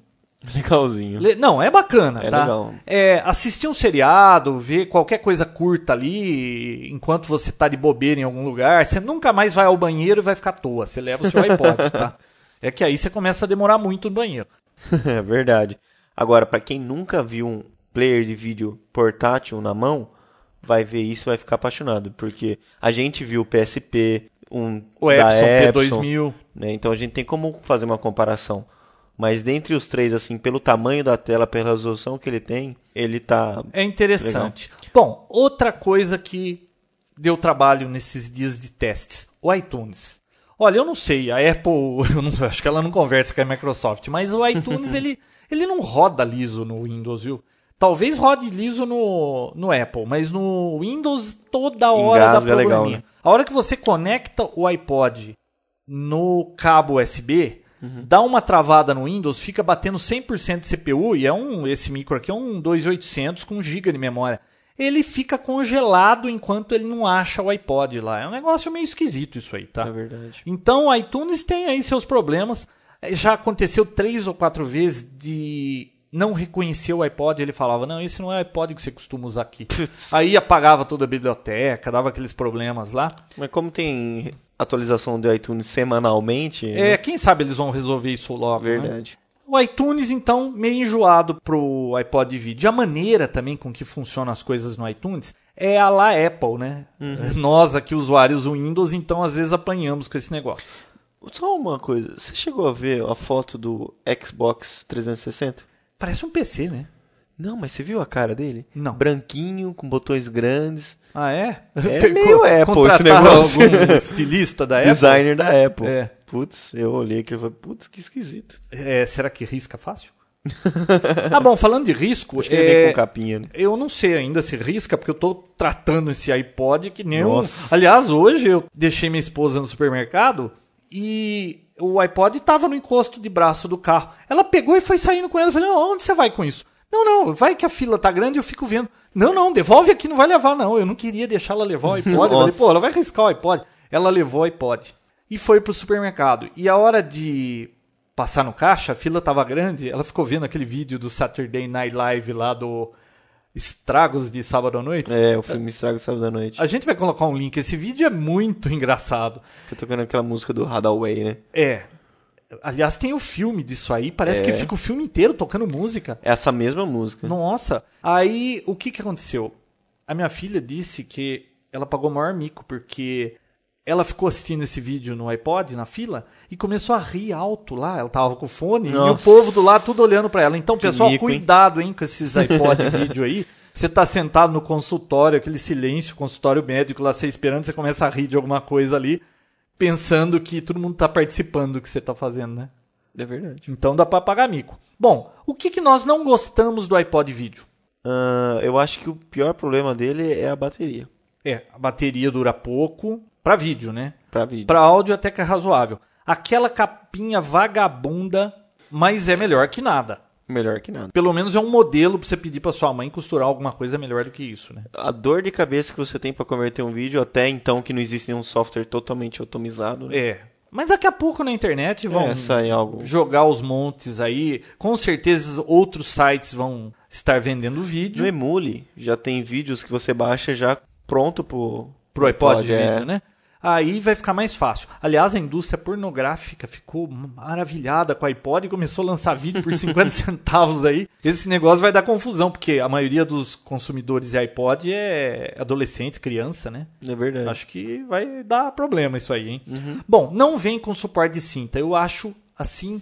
Legalzinho. 0.54 1.20
Le- 1.20 1.34
Não, 1.36 1.62
é 1.62 1.70
bacana, 1.70 2.22
É 2.22 2.28
tá? 2.30 2.40
legal. 2.42 2.74
É, 2.86 3.22
assistir 3.24 3.66
um 3.68 3.74
seriado, 3.74 4.58
ver 4.58 4.86
qualquer 4.86 5.18
coisa 5.18 5.44
curta 5.46 5.92
ali, 5.92 6.90
enquanto 6.92 7.26
você 7.28 7.50
tá 7.52 7.68
de 7.68 7.76
bobeira 7.76 8.20
em 8.20 8.24
algum 8.24 8.44
lugar, 8.44 8.84
você 8.84 9.00
nunca 9.00 9.32
mais 9.32 9.54
vai 9.54 9.66
ao 9.66 9.76
banheiro 9.76 10.20
e 10.20 10.24
vai 10.24 10.34
ficar 10.34 10.50
à 10.50 10.54
toa. 10.54 10.86
Você 10.86 11.00
leva 11.00 11.26
o 11.26 11.30
seu 11.30 11.40
iPod, 11.42 11.76
tá? 11.90 12.16
É 12.60 12.70
que 12.70 12.84
aí 12.84 12.96
você 12.96 13.08
começa 13.08 13.44
a 13.44 13.48
demorar 13.48 13.78
muito 13.78 14.08
no 14.10 14.14
banheiro. 14.14 14.46
é 15.06 15.22
verdade. 15.22 15.78
Agora, 16.16 16.44
pra 16.46 16.60
quem 16.60 16.78
nunca 16.78 17.22
viu 17.22 17.46
um 17.46 17.62
player 17.92 18.24
de 18.24 18.34
vídeo 18.34 18.78
portátil 18.92 19.60
na 19.60 19.72
mão, 19.72 20.08
vai 20.62 20.84
ver 20.84 21.00
isso 21.00 21.24
e 21.24 21.30
vai 21.30 21.38
ficar 21.38 21.56
apaixonado. 21.56 22.10
Porque 22.16 22.58
a 22.80 22.90
gente 22.90 23.24
viu 23.24 23.40
o 23.42 23.44
PSP, 23.46 24.30
um 24.50 24.82
O 25.00 25.08
da 25.08 25.28
Epson 25.28 25.44
Epson, 25.80 26.00
P2000. 26.02 26.34
né? 26.54 26.72
Então 26.72 26.92
a 26.92 26.96
gente 26.96 27.12
tem 27.12 27.24
como 27.24 27.58
fazer 27.62 27.84
uma 27.84 27.98
comparação. 27.98 28.64
Mas 29.16 29.42
dentre 29.42 29.74
os 29.74 29.86
três, 29.86 30.12
assim, 30.12 30.36
pelo 30.36 30.58
tamanho 30.58 31.04
da 31.04 31.16
tela, 31.16 31.46
pela 31.46 31.70
resolução 31.70 32.18
que 32.18 32.28
ele 32.28 32.40
tem, 32.40 32.76
ele 32.94 33.20
tá. 33.20 33.64
É 33.72 33.82
interessante. 33.82 34.70
Bom, 34.92 35.24
outra 35.28 35.72
coisa 35.72 36.18
que 36.18 36.68
deu 37.16 37.36
trabalho 37.36 37.88
nesses 37.88 38.30
dias 38.30 38.58
de 38.58 38.72
testes, 38.72 39.28
o 39.40 39.54
iTunes. 39.54 40.20
Olha, 40.58 40.78
eu 40.78 40.84
não 40.84 40.94
sei, 40.94 41.30
a 41.30 41.38
Apple, 41.38 41.72
eu 42.14 42.22
não, 42.22 42.46
acho 42.46 42.60
que 42.60 42.68
ela 42.68 42.82
não 42.82 42.90
conversa 42.90 43.34
com 43.34 43.40
a 43.40 43.44
Microsoft, 43.44 44.08
mas 44.08 44.34
o 44.34 44.46
iTunes 44.46 44.94
ele, 44.94 45.18
ele 45.50 45.66
não 45.66 45.80
roda 45.80 46.24
liso 46.24 46.64
no 46.64 46.82
Windows, 46.82 47.24
viu? 47.24 47.42
Talvez 47.78 48.18
rode 48.18 48.48
liso 48.50 48.86
no, 48.86 49.52
no 49.54 49.72
Apple, 49.72 50.06
mas 50.06 50.30
no 50.30 50.78
Windows 50.80 51.34
toda 51.50 51.92
hora 51.92 52.26
Engasga 52.26 52.48
dá 52.48 52.54
legal, 52.54 52.70
probleminha. 52.70 52.98
né? 52.98 53.04
A 53.22 53.30
hora 53.30 53.44
que 53.44 53.52
você 53.52 53.76
conecta 53.76 54.48
o 54.54 54.66
iPod 54.66 55.36
no 55.86 56.54
cabo 56.56 57.00
USB, 57.00 57.63
dá 58.04 58.20
uma 58.20 58.40
travada 58.40 58.94
no 58.94 59.04
Windows, 59.04 59.42
fica 59.42 59.62
batendo 59.62 59.98
100% 59.98 60.60
de 60.60 60.76
CPU, 60.76 61.16
e 61.16 61.26
é 61.26 61.32
um 61.32 61.66
esse 61.66 61.90
micro 61.90 62.16
aqui 62.16 62.30
é 62.30 62.34
um 62.34 62.60
2800 62.60 63.44
com 63.44 63.56
1 63.56 63.62
GB 63.62 63.92
de 63.92 63.98
memória. 63.98 64.40
Ele 64.76 65.02
fica 65.04 65.38
congelado 65.38 66.28
enquanto 66.28 66.72
ele 66.72 66.84
não 66.84 67.06
acha 67.06 67.40
o 67.40 67.48
iPod 67.48 68.00
lá. 68.00 68.22
É 68.22 68.26
um 68.26 68.32
negócio 68.32 68.72
meio 68.72 68.82
esquisito 68.82 69.38
isso 69.38 69.54
aí, 69.54 69.66
tá? 69.66 69.86
É 69.86 69.92
verdade. 69.92 70.42
Então 70.44 70.86
o 70.86 70.94
iTunes 70.94 71.44
tem 71.44 71.66
aí 71.66 71.80
seus 71.82 72.04
problemas. 72.04 72.66
É, 73.00 73.14
Já 73.14 73.34
aconteceu 73.34 73.86
três 73.86 74.26
ou 74.26 74.34
quatro 74.34 74.64
vezes 74.66 75.06
de 75.16 75.92
não 76.10 76.32
reconhecer 76.32 76.92
o 76.92 77.02
iPod. 77.02 77.40
Ele 77.40 77.52
falava, 77.52 77.86
não, 77.86 78.00
esse 78.00 78.20
não 78.20 78.32
é 78.32 78.36
o 78.36 78.38
iPod 78.38 78.74
que 78.74 78.82
você 78.82 78.90
costuma 78.90 79.28
usar 79.28 79.42
aqui. 79.42 79.68
aí 80.10 80.36
apagava 80.36 80.84
toda 80.84 81.04
a 81.04 81.08
biblioteca, 81.08 81.92
dava 81.92 82.08
aqueles 82.08 82.32
problemas 82.32 82.90
lá. 82.90 83.14
Mas 83.36 83.50
como 83.50 83.70
tem 83.70 84.32
atualização 84.64 85.20
do 85.20 85.32
iTunes 85.32 85.66
semanalmente, 85.66 86.70
É, 86.70 86.96
quem 86.96 87.16
sabe 87.16 87.44
eles 87.44 87.56
vão 87.56 87.70
resolver 87.70 88.12
isso 88.12 88.34
logo, 88.34 88.64
né? 88.64 88.78
verdade. 88.78 89.18
O 89.46 89.60
iTunes, 89.60 90.10
então, 90.10 90.50
meio 90.50 90.82
enjoado 90.82 91.34
pro 91.34 91.94
iPod 91.96 92.36
vídeo. 92.38 92.68
A 92.68 92.72
maneira 92.72 93.28
também 93.28 93.56
com 93.56 93.72
que 93.72 93.84
funcionam 93.84 94.32
as 94.32 94.42
coisas 94.42 94.76
no 94.78 94.88
iTunes 94.88 95.34
é 95.56 95.78
a 95.78 95.88
lá 95.90 96.10
Apple, 96.10 96.58
né? 96.58 96.86
Nós 97.36 97.76
aqui, 97.76 97.94
usuários 97.94 98.46
Windows, 98.46 98.92
então 98.94 99.22
às 99.22 99.36
vezes 99.36 99.52
apanhamos 99.52 100.08
com 100.08 100.16
esse 100.16 100.32
negócio. 100.32 100.68
Só 101.32 101.56
uma 101.56 101.78
coisa, 101.78 102.14
você 102.16 102.34
chegou 102.34 102.66
a 102.68 102.72
ver 102.72 103.02
a 103.02 103.14
foto 103.14 103.56
do 103.56 103.94
Xbox 104.24 104.84
360? 104.88 105.62
Parece 105.98 106.24
um 106.26 106.30
PC, 106.30 106.68
né? 106.68 106.86
Não, 107.38 107.56
mas 107.56 107.72
você 107.72 107.82
viu 107.82 108.00
a 108.00 108.06
cara 108.06 108.34
dele? 108.34 108.66
Não. 108.74 108.94
Branquinho, 108.94 109.74
com 109.74 109.88
botões 109.88 110.28
grandes. 110.28 110.96
Ah, 111.12 111.32
é? 111.32 111.62
É 111.74 112.08
meio 112.08 112.38
Apple 112.44 112.50
esse 112.54 112.64
Contrataram 112.64 113.22
negócio. 113.22 113.62
algum 113.62 113.92
estilista 113.94 114.66
da 114.66 114.78
Apple? 114.80 114.92
Designer 114.92 115.36
da 115.36 115.66
Apple. 115.66 115.86
É. 115.86 116.10
Putz, 116.26 116.72
eu 116.74 116.92
olhei 116.92 117.20
aqui 117.20 117.34
e 117.34 117.38
falei, 117.38 117.54
putz, 117.60 117.88
que 117.88 118.00
esquisito. 118.00 118.60
É, 118.70 119.04
será 119.06 119.28
que 119.30 119.44
risca 119.44 119.76
fácil? 119.78 120.12
ah, 121.32 121.40
bom, 121.40 121.56
falando 121.56 121.86
de 121.86 121.92
risco, 121.92 122.40
Acho 122.40 122.50
que 122.50 122.54
ele 122.54 122.66
vem 122.66 122.76
é, 122.84 122.88
com 122.88 122.94
capinha, 122.96 123.38
né? 123.40 123.48
eu 123.54 123.76
não 123.78 123.88
sei 123.88 124.14
ainda 124.14 124.42
se 124.42 124.56
risca, 124.56 124.98
porque 124.98 125.10
eu 125.10 125.14
tô 125.14 125.34
tratando 125.56 126.10
esse 126.10 126.30
iPod 126.30 126.90
que 126.90 127.02
nem 127.02 127.24
um... 127.24 127.36
Nossa. 127.36 127.74
Aliás, 127.74 128.10
hoje 128.10 128.48
eu 128.48 128.64
deixei 128.74 129.08
minha 129.08 129.20
esposa 129.20 129.58
no 129.58 129.66
supermercado 129.66 130.52
e 130.92 131.60
o 131.80 131.98
iPod 131.98 132.40
tava 132.40 132.68
no 132.68 132.74
encosto 132.74 133.20
de 133.20 133.28
braço 133.28 133.66
do 133.66 133.78
carro. 133.78 134.10
Ela 134.28 134.44
pegou 134.44 134.76
e 134.76 134.80
foi 134.82 134.98
saindo 134.98 135.28
com 135.30 135.38
ele. 135.38 135.48
Eu 135.48 135.52
falei, 135.52 135.68
"Ah, 135.68 135.78
onde 135.92 136.02
você 136.02 136.14
vai 136.14 136.30
com 136.30 136.44
isso? 136.44 136.64
Não, 136.94 137.04
não, 137.04 137.34
vai 137.34 137.56
que 137.56 137.66
a 137.66 137.68
fila 137.68 137.98
tá 137.98 138.12
grande 138.12 138.38
eu 138.38 138.42
fico 138.42 138.64
vendo. 138.64 138.88
Não, 139.12 139.34
não, 139.34 139.52
devolve 139.52 139.90
aqui, 139.90 140.06
não 140.06 140.16
vai 140.16 140.28
levar, 140.28 140.54
não. 140.54 140.78
Eu 140.78 140.86
não 140.86 140.94
queria 140.94 141.26
deixar 141.26 141.54
ela 141.54 141.64
levar 141.64 141.88
o 141.88 141.92
iPod. 141.94 142.16
Falei, 142.16 142.52
pô, 142.52 142.70
ela 142.70 142.78
vai 142.78 142.92
riscar 142.92 143.24
o 143.24 143.28
iPod. 143.28 143.62
Ela 143.90 144.10
levou 144.10 144.42
o 144.42 144.44
iPod 144.44 144.94
e 145.28 145.36
foi 145.36 145.60
pro 145.60 145.72
supermercado. 145.72 146.48
E 146.56 146.68
a 146.68 146.76
hora 146.76 147.02
de 147.02 147.68
passar 148.14 148.44
no 148.44 148.52
caixa, 148.52 148.92
a 148.92 148.94
fila 148.94 149.20
tava 149.20 149.42
grande, 149.42 149.90
ela 149.90 150.04
ficou 150.04 150.24
vendo 150.24 150.44
aquele 150.44 150.64
vídeo 150.64 151.00
do 151.00 151.10
Saturday 151.10 151.66
Night 151.66 151.94
Live 151.94 152.32
lá 152.32 152.54
do 152.54 152.92
Estragos 153.52 154.30
de 154.30 154.42
Sábado 154.42 154.78
à 154.78 154.82
Noite. 154.82 155.12
É, 155.12 155.36
o 155.36 155.42
filme 155.42 155.70
Estrago 155.70 155.98
Sábado 155.98 156.20
da 156.20 156.30
Noite. 156.30 156.62
A 156.62 156.66
gente 156.66 156.86
vai 156.86 156.94
colocar 156.94 157.26
um 157.26 157.36
link. 157.36 157.56
Esse 157.56 157.76
vídeo 157.76 158.06
é 158.06 158.10
muito 158.10 158.68
engraçado. 158.72 159.40
Tô 159.68 159.74
tocando 159.74 160.02
aquela 160.02 160.22
música 160.22 160.52
do 160.52 160.64
Hadaway, 160.64 161.24
né? 161.24 161.36
É. 161.52 161.82
Aliás, 162.62 162.96
tem 162.96 163.12
o 163.12 163.18
filme 163.18 163.62
disso 163.64 163.92
aí. 163.92 164.10
Parece 164.10 164.40
É. 164.40 164.44
que 164.44 164.52
fica 164.52 164.74
o 164.74 164.76
filme 164.78 165.04
inteiro 165.04 165.34
tocando 165.34 165.66
música. 165.66 166.18
É 166.22 166.30
essa 166.32 166.52
mesma 166.52 166.86
música. 166.86 167.26
Nossa. 167.26 167.82
Aí, 168.02 168.62
o 168.66 168.74
que 168.76 168.90
que 168.90 169.00
aconteceu? 169.00 169.52
A 170.06 170.14
minha 170.14 170.28
filha 170.28 170.60
disse 170.60 171.02
que 171.04 171.46
ela 171.72 171.86
pagou 171.86 172.10
o 172.10 172.14
maior 172.14 172.32
mico 172.34 172.64
porque 172.64 173.36
ela 173.86 174.04
ficou 174.04 174.28
assistindo 174.28 174.62
esse 174.62 174.80
vídeo 174.80 175.14
no 175.16 175.28
iPod, 175.28 175.74
na 175.76 175.84
fila, 175.84 176.26
e 176.50 176.56
começou 176.56 176.94
a 176.94 176.98
rir 176.98 177.32
alto 177.32 177.74
lá. 177.74 177.98
Ela 177.98 178.08
tava 178.08 178.36
com 178.36 178.46
o 178.46 178.48
fone 178.48 178.88
e 178.90 178.92
o 178.94 178.98
Nossa. 178.98 179.24
povo 179.24 179.50
do 179.50 179.60
lado 179.62 179.84
tudo 179.84 180.02
olhando 180.02 180.30
pra 180.30 180.42
ela. 180.42 180.56
Então, 180.56 180.78
pessoal, 180.78 181.10
mico, 181.10 181.24
cuidado, 181.26 181.80
hein, 181.80 181.92
com 181.92 182.04
esses 182.04 182.36
iPod 182.38 182.88
vídeo 182.90 183.24
aí. 183.24 183.46
Você 183.74 183.88
tá 183.88 184.06
sentado 184.06 184.52
no 184.52 184.60
consultório, 184.60 185.36
aquele 185.36 185.58
silêncio, 185.58 186.14
consultório 186.14 186.62
médico 186.64 187.02
lá, 187.02 187.12
você 187.12 187.26
esperando, 187.26 187.64
você 187.64 187.72
começa 187.72 188.06
a 188.06 188.08
rir 188.08 188.28
de 188.28 188.36
alguma 188.36 188.60
coisa 188.60 188.94
ali, 188.94 189.20
pensando 189.78 190.40
que 190.40 190.60
todo 190.60 190.80
mundo 190.80 190.96
tá 190.96 191.08
participando 191.08 191.74
do 191.74 191.80
que 191.80 191.88
você 191.88 192.00
tá 192.00 192.14
fazendo, 192.14 192.54
né? 192.54 192.70
É 193.16 193.24
verdade. 193.24 193.62
Então 193.68 193.94
dá 193.94 194.04
pra 194.04 194.20
pagar 194.20 194.48
mico. 194.48 194.78
Bom, 194.98 195.32
o 195.46 195.54
que, 195.54 195.70
que 195.70 195.80
nós 195.80 196.04
não 196.04 196.24
gostamos 196.24 196.88
do 196.88 196.96
iPod 196.96 197.32
vídeo? 197.32 197.64
Ah, 198.04 198.58
eu 198.62 198.78
acho 198.78 199.00
que 199.00 199.08
o 199.08 199.14
pior 199.14 199.54
problema 199.54 199.94
dele 199.94 200.32
é 200.32 200.48
a 200.48 200.56
bateria. 200.56 201.08
É, 201.44 201.62
a 201.72 201.78
bateria 201.78 202.30
dura 202.30 202.52
pouco 202.52 203.22
pra 203.42 203.56
vídeo, 203.56 203.92
né? 203.92 204.14
Pra 204.30 204.44
vídeo. 204.44 204.66
Pra 204.66 204.80
áudio 204.80 205.14
até 205.14 205.30
que 205.30 205.40
é 205.40 205.44
razoável. 205.44 206.00
Aquela 206.26 206.70
capinha 206.70 207.40
vagabunda, 207.40 208.52
mas 208.90 209.28
é 209.28 209.36
melhor 209.36 209.68
que 209.68 209.82
nada. 209.82 210.20
Melhor 210.46 210.80
que 210.80 210.92
nada. 210.92 211.10
Pelo 211.12 211.32
menos 211.32 211.56
é 211.56 211.60
um 211.60 211.70
modelo 211.70 212.18
pra 212.18 212.28
você 212.28 212.36
pedir 212.36 212.60
pra 212.60 212.70
sua 212.72 212.92
mãe 212.92 213.08
costurar 213.08 213.46
alguma 213.48 213.72
coisa 213.72 213.96
melhor 213.96 214.24
do 214.24 214.30
que 214.30 214.42
isso, 214.44 214.74
né? 214.74 214.84
A 214.92 215.10
dor 215.10 215.40
de 215.42 215.50
cabeça 215.50 215.92
que 215.92 215.98
você 215.98 216.18
tem 216.18 216.32
pra 216.32 216.44
converter 216.44 216.82
um 216.82 216.92
vídeo, 216.92 217.20
até 217.20 217.48
então 217.48 217.80
que 217.80 217.92
não 217.92 218.00
existe 218.00 218.28
nenhum 218.30 218.42
software 218.42 218.84
totalmente 218.84 219.40
automatizado. 219.40 220.08
né? 220.08 220.16
É. 220.18 220.40
Mas 220.70 220.88
daqui 220.88 221.06
a 221.06 221.12
pouco 221.12 221.44
na 221.44 221.52
internet 221.52 222.08
vão 222.08 222.28
É, 222.28 222.70
algo. 222.70 222.98
jogar 223.06 223.44
os 223.44 223.62
montes 223.62 224.20
aí. 224.20 224.60
Com 224.76 224.96
certeza 224.96 225.62
outros 225.66 226.08
sites 226.08 226.52
vão 226.52 226.92
estar 227.08 227.40
vendendo 227.40 227.76
No 227.76 227.82
vídeo 227.82 228.26
Emule, 228.26 228.84
já 228.96 229.16
tem 229.16 229.40
vídeos 229.42 229.84
que 229.84 229.90
você 229.92 230.12
baixa 230.12 230.52
já 230.52 230.76
pronto 231.06 231.44
pro, 231.44 231.88
pro 232.12 232.26
iPod 232.26 232.64
de 232.66 232.72
é. 232.72 232.90
vídeo, 232.92 233.06
né? 233.06 233.22
Aí 233.64 233.98
vai 233.98 234.14
ficar 234.14 234.34
mais 234.34 234.54
fácil. 234.54 234.88
Aliás, 235.00 235.34
a 235.34 235.38
indústria 235.38 235.78
pornográfica 235.78 236.66
ficou 236.66 237.08
maravilhada 237.08 238.14
com 238.14 238.26
o 238.26 238.28
iPod 238.28 238.66
e 238.66 238.70
começou 238.70 239.02
a 239.02 239.06
lançar 239.06 239.34
vídeo 239.34 239.62
por 239.62 239.72
50 239.72 240.10
centavos 240.10 240.84
aí. 240.84 241.08
Esse 241.24 241.48
negócio 241.48 241.80
vai 241.80 241.90
dar 241.90 242.02
confusão, 242.02 242.50
porque 242.50 242.78
a 242.78 242.88
maioria 242.90 243.24
dos 243.24 243.54
consumidores 243.54 244.32
de 244.32 244.38
iPod 244.38 244.92
é 244.92 245.56
adolescente, 245.58 246.20
criança, 246.20 246.70
né? 246.70 246.86
É 247.08 247.14
verdade. 247.14 247.48
Acho 247.48 247.66
que 247.66 248.04
vai 248.04 248.44
dar 248.44 248.70
problema 248.72 249.16
isso 249.16 249.32
aí, 249.32 249.48
hein? 249.48 249.62
Bom, 250.06 250.30
não 250.30 250.58
vem 250.58 250.78
com 250.78 250.94
suporte 250.94 251.32
de 251.32 251.40
cinta. 251.40 251.78
Eu 251.78 251.96
acho, 251.96 252.34
assim, 252.58 253.00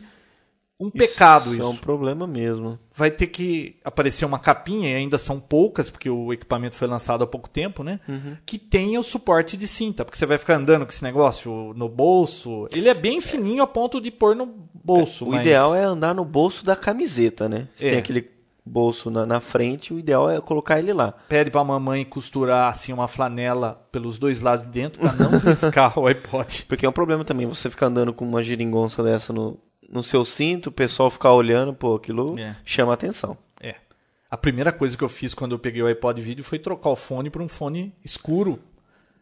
um 0.86 0.90
pecado 0.90 1.52
isso. 1.52 1.62
É 1.62 1.66
um 1.66 1.76
problema 1.76 2.26
mesmo. 2.26 2.78
Vai 2.94 3.10
ter 3.10 3.26
que 3.28 3.76
aparecer 3.84 4.24
uma 4.24 4.38
capinha, 4.38 4.90
e 4.90 4.94
ainda 4.94 5.16
são 5.18 5.38
poucas, 5.38 5.88
porque 5.88 6.10
o 6.10 6.32
equipamento 6.32 6.76
foi 6.76 6.88
lançado 6.88 7.22
há 7.24 7.26
pouco 7.26 7.48
tempo, 7.48 7.82
né? 7.82 8.00
Que 8.44 8.58
tenha 8.58 8.98
o 8.98 9.02
suporte 9.02 9.56
de 9.56 9.66
cinta, 9.66 10.04
porque 10.04 10.18
você 10.18 10.26
vai 10.26 10.38
ficar 10.38 10.56
andando 10.56 10.84
com 10.84 10.90
esse 10.92 11.02
negócio 11.04 11.72
no 11.74 11.88
bolso. 11.88 12.66
Ele 12.70 12.88
é 12.88 12.94
bem 12.94 13.20
fininho 13.20 13.62
a 13.62 13.66
ponto 13.66 14.00
de 14.00 14.10
pôr 14.10 14.34
no 14.34 14.46
bolso. 14.74 15.26
O 15.26 15.30
mas- 15.30 15.40
ideal 15.40 15.74
é 15.74 15.84
andar 15.84 16.14
no 16.14 16.24
bolso 16.24 16.64
da 16.64 16.76
camiseta, 16.76 17.48
né? 17.48 17.68
É. 17.80 17.90
tem 17.90 17.98
aquele 17.98 18.30
bolso 18.64 19.10
na, 19.10 19.26
na 19.26 19.40
frente, 19.40 19.92
o 19.92 19.98
ideal 19.98 20.30
é 20.30 20.40
colocar 20.40 20.78
ele 20.78 20.92
lá. 20.92 21.12
Pede 21.28 21.50
pra 21.50 21.64
mamãe 21.64 22.04
costurar 22.04 22.70
assim 22.70 22.92
uma 22.92 23.08
flanela 23.08 23.84
pelos 23.90 24.18
dois 24.18 24.40
lados 24.40 24.66
de 24.66 24.72
dentro 24.72 25.00
pra 25.00 25.12
não 25.12 25.38
riscar 25.38 25.98
o 25.98 26.06
iPod. 26.06 26.64
Porque 26.68 26.86
é 26.86 26.88
um 26.88 26.92
problema 26.92 27.24
também 27.24 27.46
você 27.46 27.68
ficar 27.68 27.86
andando 27.86 28.12
com 28.12 28.24
uma 28.24 28.42
geringonça 28.42 29.02
dessa 29.02 29.32
no, 29.32 29.58
no 29.92 30.02
seu 30.02 30.24
cinto, 30.24 30.68
o 30.68 30.72
pessoal 30.72 31.10
ficar 31.10 31.32
olhando, 31.34 31.74
pô, 31.74 31.94
aquilo 31.94 32.38
É. 32.38 32.56
chama 32.64 32.94
atenção. 32.94 33.36
É. 33.60 33.74
A 34.30 34.36
primeira 34.38 34.72
coisa 34.72 34.96
que 34.96 35.04
eu 35.04 35.08
fiz 35.08 35.34
quando 35.34 35.52
eu 35.52 35.58
peguei 35.58 35.82
o 35.82 35.86
iPod 35.86 36.20
vídeo 36.22 36.42
foi 36.42 36.58
trocar 36.58 36.88
o 36.88 36.96
fone 36.96 37.28
por 37.28 37.42
um 37.42 37.48
fone 37.48 37.94
escuro. 38.02 38.58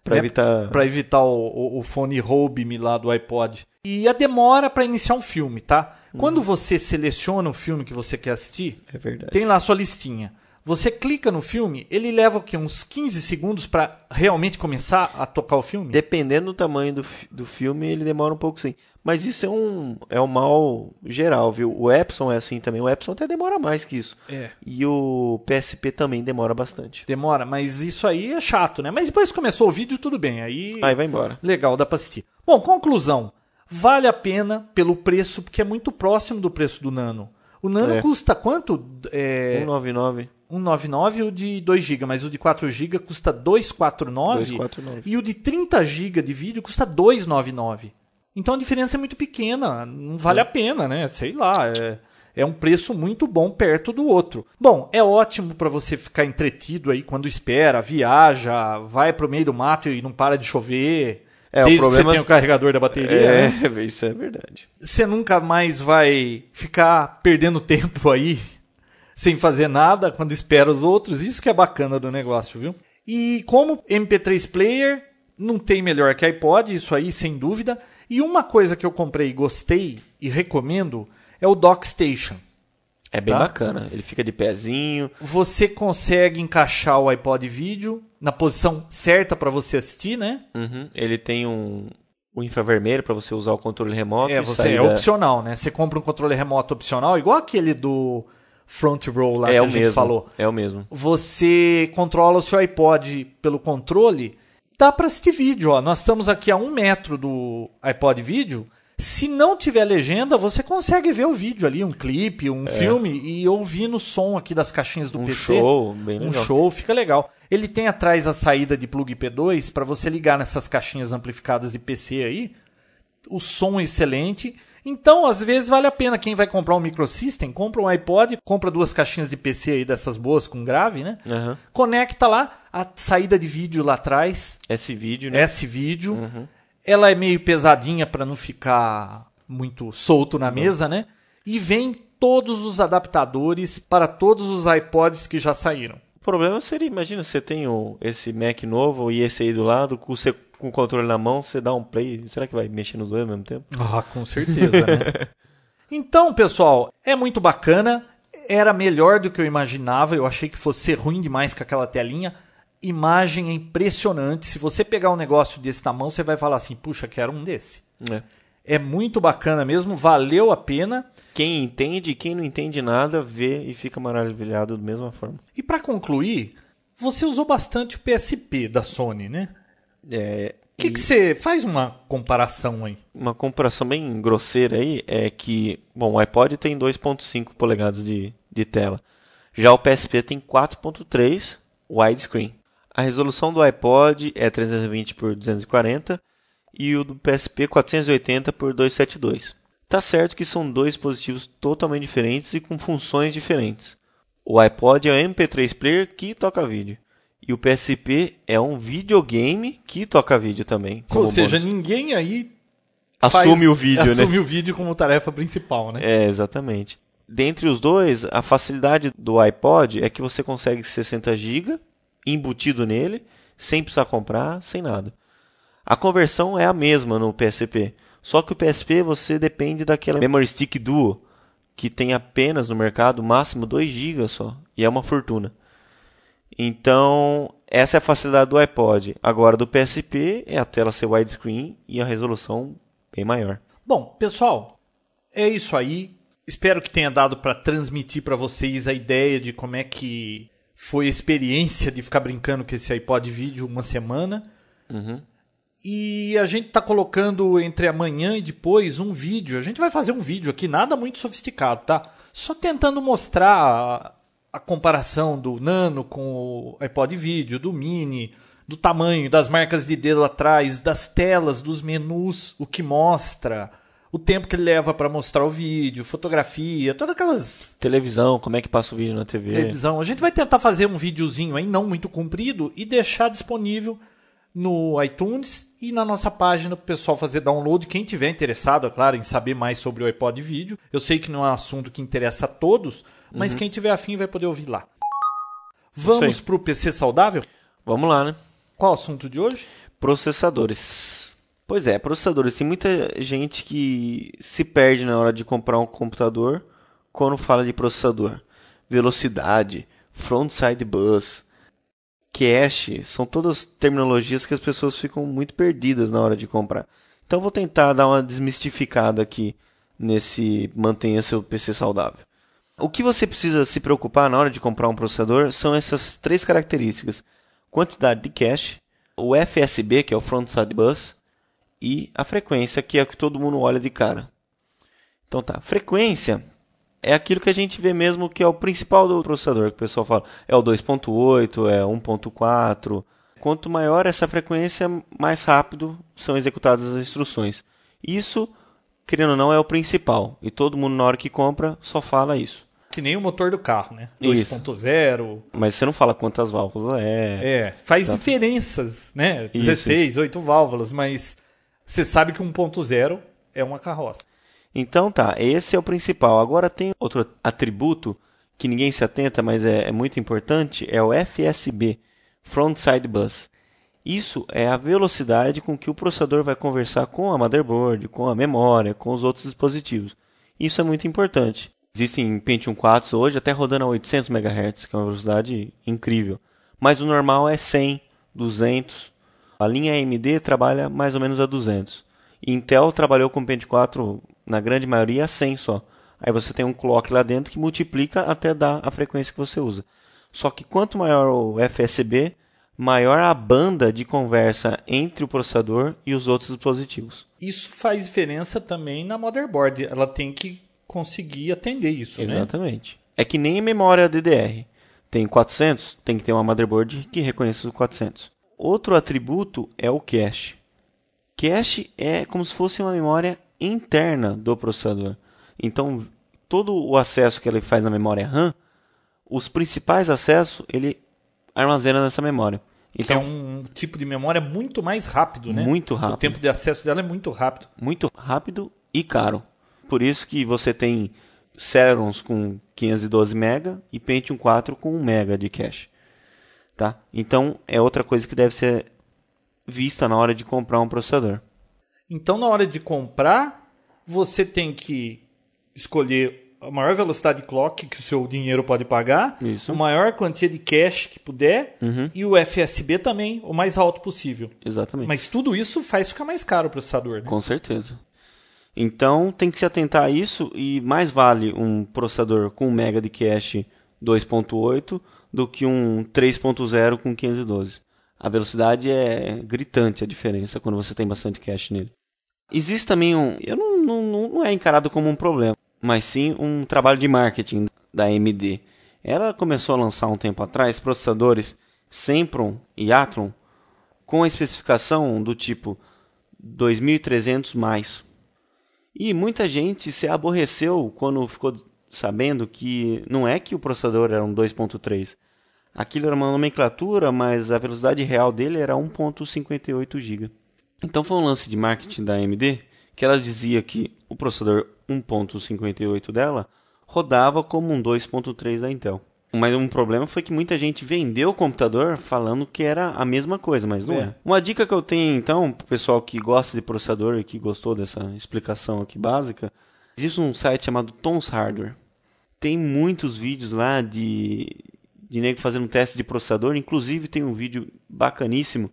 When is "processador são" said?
324.95-325.75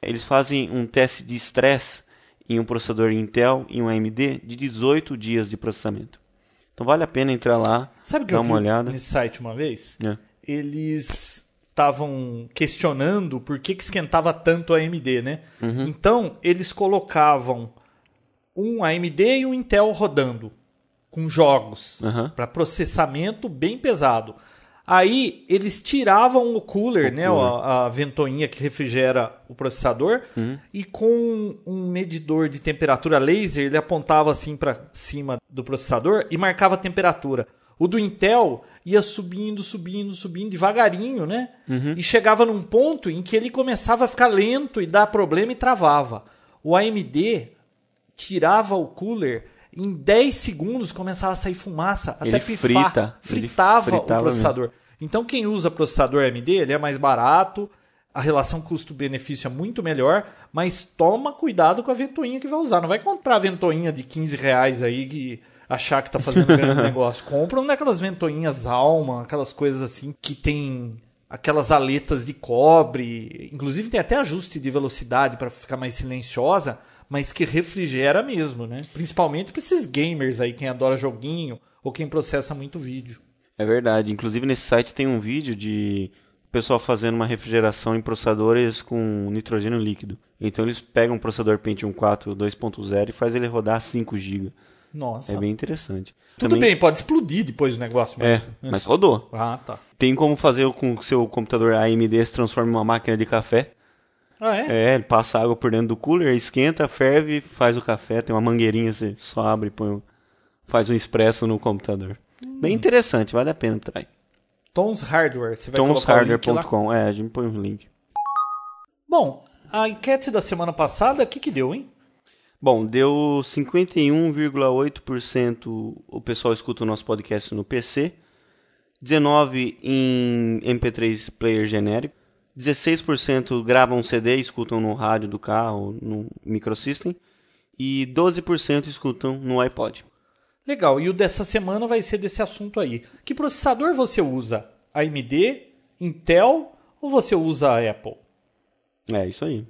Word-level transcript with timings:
Eles 0.00 0.24
fazem 0.24 0.70
um 0.70 0.86
teste 0.86 1.22
de 1.22 1.36
estresse 1.36 2.02
em 2.48 2.58
um 2.58 2.64
processador 2.64 3.12
Intel 3.12 3.66
e 3.68 3.82
um 3.82 3.88
AMD 3.88 4.40
de 4.42 4.56
18 4.56 5.14
dias 5.14 5.50
de 5.50 5.58
processamento. 5.58 6.23
Então 6.74 6.84
vale 6.84 7.04
a 7.04 7.06
pena 7.06 7.32
entrar 7.32 7.56
lá, 7.56 7.88
Sabe 8.02 8.24
dar 8.26 8.36
eu 8.36 8.40
uma 8.40 8.56
olhada. 8.56 8.90
nesse 8.90 9.06
site 9.06 9.40
uma 9.40 9.54
vez? 9.54 9.96
É. 10.04 10.18
Eles 10.46 11.48
estavam 11.70 12.48
questionando 12.54 13.40
por 13.40 13.58
que, 13.58 13.74
que 13.74 13.82
esquentava 13.82 14.32
tanto 14.32 14.74
a 14.74 14.78
AMD, 14.78 15.22
né? 15.22 15.40
Uhum. 15.62 15.86
Então, 15.86 16.36
eles 16.42 16.72
colocavam 16.72 17.72
um 18.54 18.84
AMD 18.84 19.38
e 19.38 19.46
um 19.46 19.54
Intel 19.54 19.90
rodando 19.90 20.52
com 21.10 21.28
jogos 21.28 22.00
Aham. 22.02 22.30
para 22.34 22.46
processamento 22.46 23.48
bem 23.48 23.78
pesado. 23.78 24.34
Aí 24.86 25.44
eles 25.48 25.80
tiravam 25.80 26.54
o 26.54 26.60
cooler, 26.60 27.10
né, 27.12 27.26
cooler. 27.26 27.44
a, 27.64 27.86
a 27.86 27.88
ventoinha 27.88 28.46
que 28.46 28.62
refrigera 28.62 29.32
o 29.48 29.54
processador, 29.54 30.20
Uhum. 30.36 30.58
e 30.74 30.84
com 30.84 31.56
um 31.66 31.88
medidor 31.88 32.48
de 32.50 32.60
temperatura 32.60 33.18
laser, 33.18 33.66
ele 33.66 33.76
apontava 33.78 34.30
assim 34.30 34.56
para 34.56 34.78
cima 34.92 35.38
do 35.48 35.64
processador 35.64 36.26
e 36.30 36.36
marcava 36.36 36.74
a 36.74 36.78
temperatura. 36.78 37.46
O 37.78 37.88
do 37.88 37.98
Intel 37.98 38.62
ia 38.86 39.00
subindo, 39.02 39.62
subindo, 39.62 40.12
subindo 40.12 40.50
devagarinho, 40.50 41.26
né? 41.26 41.48
Uhum. 41.68 41.94
E 41.96 42.02
chegava 42.02 42.44
num 42.46 42.62
ponto 42.62 43.10
em 43.10 43.20
que 43.22 43.34
ele 43.36 43.50
começava 43.50 44.04
a 44.04 44.08
ficar 44.08 44.28
lento 44.28 44.80
e 44.82 44.86
dar 44.86 45.06
problema 45.08 45.50
e 45.52 45.56
travava. 45.56 46.24
O 46.62 46.76
AMD 46.76 47.48
tirava 48.14 48.76
o 48.76 48.86
cooler 48.86 49.44
em 49.76 49.92
10 49.92 50.34
segundos 50.34 50.92
começava 50.92 51.32
a 51.32 51.36
sair 51.36 51.54
fumaça 51.54 52.12
até 52.12 52.28
Ele 52.28 52.40
pifar. 52.40 52.70
frita, 52.70 53.16
Fritava, 53.20 53.90
fritava 53.90 54.20
o 54.20 54.22
processador. 54.22 54.70
Então 55.00 55.24
quem 55.24 55.46
usa 55.46 55.70
processador 55.70 56.24
AMD, 56.24 56.52
ele 56.52 56.72
é 56.72 56.78
mais 56.78 56.96
barato, 56.96 57.68
a 58.12 58.20
relação 58.20 58.60
custo-benefício 58.60 59.48
é 59.48 59.50
muito 59.50 59.82
melhor, 59.82 60.24
mas 60.52 60.84
toma 60.84 61.32
cuidado 61.32 61.82
com 61.82 61.90
a 61.90 61.94
ventoinha 61.94 62.38
que 62.38 62.46
vai 62.46 62.60
usar. 62.60 62.80
Não 62.80 62.88
vai 62.88 63.00
comprar 63.00 63.38
ventoinha 63.38 63.92
de 63.92 64.04
15 64.04 64.36
reais 64.36 64.82
aí 64.82 65.06
que 65.06 65.40
achar 65.68 66.00
que 66.02 66.10
tá 66.10 66.20
fazendo 66.20 66.46
grande 66.46 66.80
negócio. 66.82 67.24
Compra 67.24 67.58
uma 67.58 67.68
daquelas 67.68 68.00
ventoinhas 68.00 68.66
alma, 68.66 69.22
aquelas 69.22 69.52
coisas 69.52 69.82
assim 69.82 70.14
que 70.22 70.34
tem 70.34 70.92
aquelas 71.34 71.72
aletas 71.72 72.24
de 72.24 72.32
cobre, 72.32 73.50
inclusive 73.52 73.90
tem 73.90 73.98
até 73.98 74.14
ajuste 74.16 74.60
de 74.60 74.70
velocidade 74.70 75.36
para 75.36 75.50
ficar 75.50 75.76
mais 75.76 75.94
silenciosa, 75.94 76.78
mas 77.08 77.32
que 77.32 77.44
refrigera 77.44 78.22
mesmo, 78.22 78.68
né? 78.68 78.86
Principalmente 78.94 79.50
para 79.50 79.58
esses 79.58 79.84
gamers 79.84 80.40
aí, 80.40 80.52
quem 80.52 80.68
adora 80.68 80.96
joguinho 80.96 81.58
ou 81.82 81.90
quem 81.90 82.06
processa 82.06 82.54
muito 82.54 82.78
vídeo. 82.78 83.20
É 83.58 83.66
verdade. 83.66 84.12
Inclusive 84.12 84.46
nesse 84.46 84.62
site 84.62 84.94
tem 84.94 85.08
um 85.08 85.18
vídeo 85.18 85.56
de 85.56 86.12
pessoal 86.52 86.78
fazendo 86.78 87.16
uma 87.16 87.26
refrigeração 87.26 87.96
em 87.96 88.00
processadores 88.00 88.80
com 88.80 89.28
nitrogênio 89.28 89.80
líquido. 89.80 90.16
Então 90.40 90.64
eles 90.64 90.78
pegam 90.78 91.16
um 91.16 91.18
processador 91.18 91.58
Pentium 91.58 91.92
4 91.92 92.36
2.0 92.36 93.08
e 93.08 93.12
faz 93.12 93.34
ele 93.34 93.48
rodar 93.48 93.80
5 93.80 94.16
GB. 94.16 94.52
Nossa. 94.94 95.34
É 95.34 95.36
bem 95.36 95.50
interessante. 95.50 96.14
Tudo 96.38 96.50
Também- 96.50 96.70
bem, 96.70 96.78
pode 96.78 96.98
explodir 96.98 97.44
depois 97.44 97.76
o 97.76 97.80
negócio, 97.80 98.22
É, 98.22 98.32
mas... 98.32 98.48
mas 98.62 98.84
rodou. 98.84 99.28
Ah, 99.32 99.58
tá. 99.64 99.78
Tem 99.98 100.14
como 100.14 100.36
fazer 100.36 100.70
com 100.72 100.94
que 100.94 101.00
o 101.00 101.04
seu 101.04 101.26
computador 101.26 101.74
AMD 101.74 102.24
se 102.24 102.32
transforme 102.32 102.70
em 102.70 102.74
uma 102.74 102.84
máquina 102.84 103.16
de 103.16 103.26
café. 103.26 103.72
Ah, 104.40 104.56
é? 104.56 104.94
É, 104.94 104.98
passa 105.00 105.40
água 105.40 105.56
por 105.56 105.70
dentro 105.70 105.88
do 105.88 105.96
cooler, 105.96 106.34
esquenta, 106.34 106.86
ferve, 106.86 107.40
faz 107.40 107.76
o 107.76 107.82
café, 107.82 108.22
tem 108.22 108.34
uma 108.34 108.40
mangueirinha, 108.40 108.92
você 108.92 109.14
só 109.16 109.46
abre 109.46 109.68
e 109.68 109.70
põe, 109.70 110.00
faz 110.66 110.88
um 110.90 110.94
expresso 110.94 111.46
no 111.46 111.58
computador. 111.58 112.18
Bem 112.60 112.72
interessante, 112.72 113.32
vale 113.32 113.50
a 113.50 113.54
pena 113.54 113.78
trai. 113.78 114.06
Tons 114.72 115.02
Hardware, 115.02 115.56
você 115.56 115.70
vai? 115.70 115.80
Tomshardware.com, 115.80 116.92
é, 116.92 117.04
a 117.04 117.12
gente 117.12 117.30
põe 117.30 117.46
um 117.46 117.60
link. 117.60 117.88
Bom, 119.08 119.44
a 119.72 119.88
enquete 119.88 120.30
da 120.30 120.40
semana 120.40 120.72
passada, 120.72 121.22
o 121.22 121.26
que 121.26 121.38
que 121.38 121.50
deu, 121.50 121.74
hein? 121.74 121.88
Bom, 122.64 122.86
deu 122.86 123.42
51,8% 123.44 126.02
o 126.08 126.20
pessoal 126.22 126.54
escuta 126.54 126.82
o 126.82 126.86
nosso 126.86 127.04
podcast 127.04 127.54
no 127.54 127.62
PC, 127.62 128.14
19% 129.04 129.76
em 129.82 130.62
MP3 130.64 131.30
player 131.38 131.66
genérico, 131.66 132.14
16% 132.58 133.62
gravam 133.62 134.02
CD 134.02 134.36
e 134.36 134.40
escutam 134.40 134.80
no 134.80 134.94
rádio 134.94 135.28
do 135.28 135.38
carro, 135.38 135.94
no 136.00 136.26
microsystem, 136.42 137.14
e 137.78 138.10
12% 138.14 138.86
escutam 138.86 139.36
no 139.36 139.60
iPod. 139.60 140.02
Legal, 140.66 140.98
e 140.98 141.10
o 141.10 141.12
dessa 141.12 141.44
semana 141.44 141.86
vai 141.86 142.00
ser 142.00 142.16
desse 142.16 142.40
assunto 142.40 142.80
aí. 142.80 143.02
Que 143.26 143.34
processador 143.34 143.94
você 143.94 144.22
usa? 144.22 144.66
AMD, 144.94 145.64
Intel 146.00 146.72
ou 146.98 147.10
você 147.10 147.34
usa 147.34 147.72
a 147.72 147.90
Apple? 147.90 148.16
É, 149.12 149.28
isso 149.28 149.44
aí. 149.44 149.66